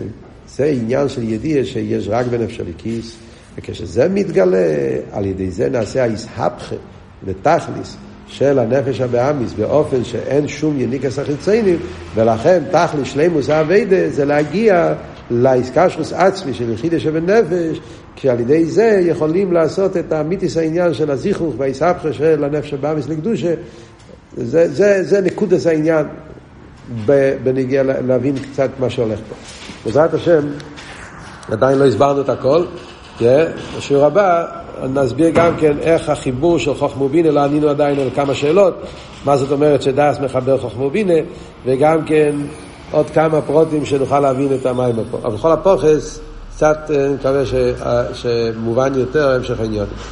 זה 0.49 0.67
עניין 0.67 1.09
של 1.09 1.23
ידיע 1.23 1.65
שיש 1.65 2.09
רק 2.09 2.27
בנפש 2.27 2.61
הליקיס, 2.61 3.17
וכשזה 3.57 4.09
מתגלה, 4.09 4.67
על 5.13 5.27
ידי 5.27 5.51
זה 5.51 5.69
נעשה 5.69 6.03
היסהפכה 6.03 6.77
ותכלס 7.25 7.97
של 8.27 8.59
הנפש 8.59 9.01
הבאמיס 9.01 9.53
באופן 9.53 10.05
שאין 10.05 10.49
שום 10.49 10.81
יניקס 10.81 11.19
החיציינים, 11.19 11.79
ולכן 12.15 12.63
תכלס 12.71 13.09
שלימוס 13.09 13.51
האביידה 13.51 14.11
זה 14.11 14.25
להגיע 14.25 14.95
לאיסקשרוס 15.31 16.13
עצמי 16.13 16.55
של 16.55 16.73
יחידה 16.73 17.01
שבנפש, 17.01 17.81
כשעל 18.17 18.41
ידי 18.41 18.65
זה 18.65 19.01
יכולים 19.03 19.53
לעשות 19.53 19.97
את 19.97 20.13
המיתיס 20.13 20.57
העניין 20.57 20.95
של 20.95 21.11
הזיכוך 21.11 21.55
והאיסבכה 21.59 22.13
של 22.13 22.45
הנפש 22.45 22.75
הבאמיס 22.75 23.09
לקדושה. 23.09 23.55
זה, 24.37 24.69
זה, 24.69 25.03
זה 25.03 25.21
נקודס 25.21 25.67
העניין 25.67 26.07
בנגיע 27.45 27.83
להבין 27.83 28.35
קצת 28.39 28.71
מה 28.79 28.91
שהולך 28.91 29.19
פה. 29.29 29.35
בעזרת 29.85 30.15
השם, 30.15 30.41
עדיין 31.51 31.79
לא 31.79 31.87
הסברנו 31.87 32.21
את 32.21 32.29
הכל, 32.29 32.65
בשיעור 33.77 34.05
הבא 34.05 34.47
נסביר 34.95 35.31
גם 35.31 35.57
כן 35.57 35.79
איך 35.79 36.09
החיבור 36.09 36.59
של 36.59 36.75
חוכמו 36.75 37.09
בינה, 37.09 37.31
לא 37.31 37.41
ענינו 37.41 37.69
עדיין 37.69 37.99
על 37.99 38.09
כמה 38.15 38.35
שאלות, 38.35 38.75
מה 39.25 39.37
זאת 39.37 39.53
אומרת 39.53 39.83
שדס 39.83 40.19
מחבר 40.21 40.59
חוכמו 40.59 40.91
בינה, 40.91 41.15
וגם 41.65 42.05
כן 42.05 42.37
עוד 42.91 43.11
כמה 43.11 43.41
פרוטים 43.41 43.85
שנוכל 43.85 44.21
להבין 44.21 44.49
את 44.61 44.67
המים 44.67 44.95
פה. 45.11 45.19
אבל 45.25 45.35
בכל 45.35 45.53
הפוכס, 45.53 46.21
קצת 46.63 46.91
אני 46.91 47.15
מקווה 47.15 47.43
שמובן 48.13 48.95
יותר 48.95 49.31
המשך 49.31 49.61
העניין. 49.61 49.87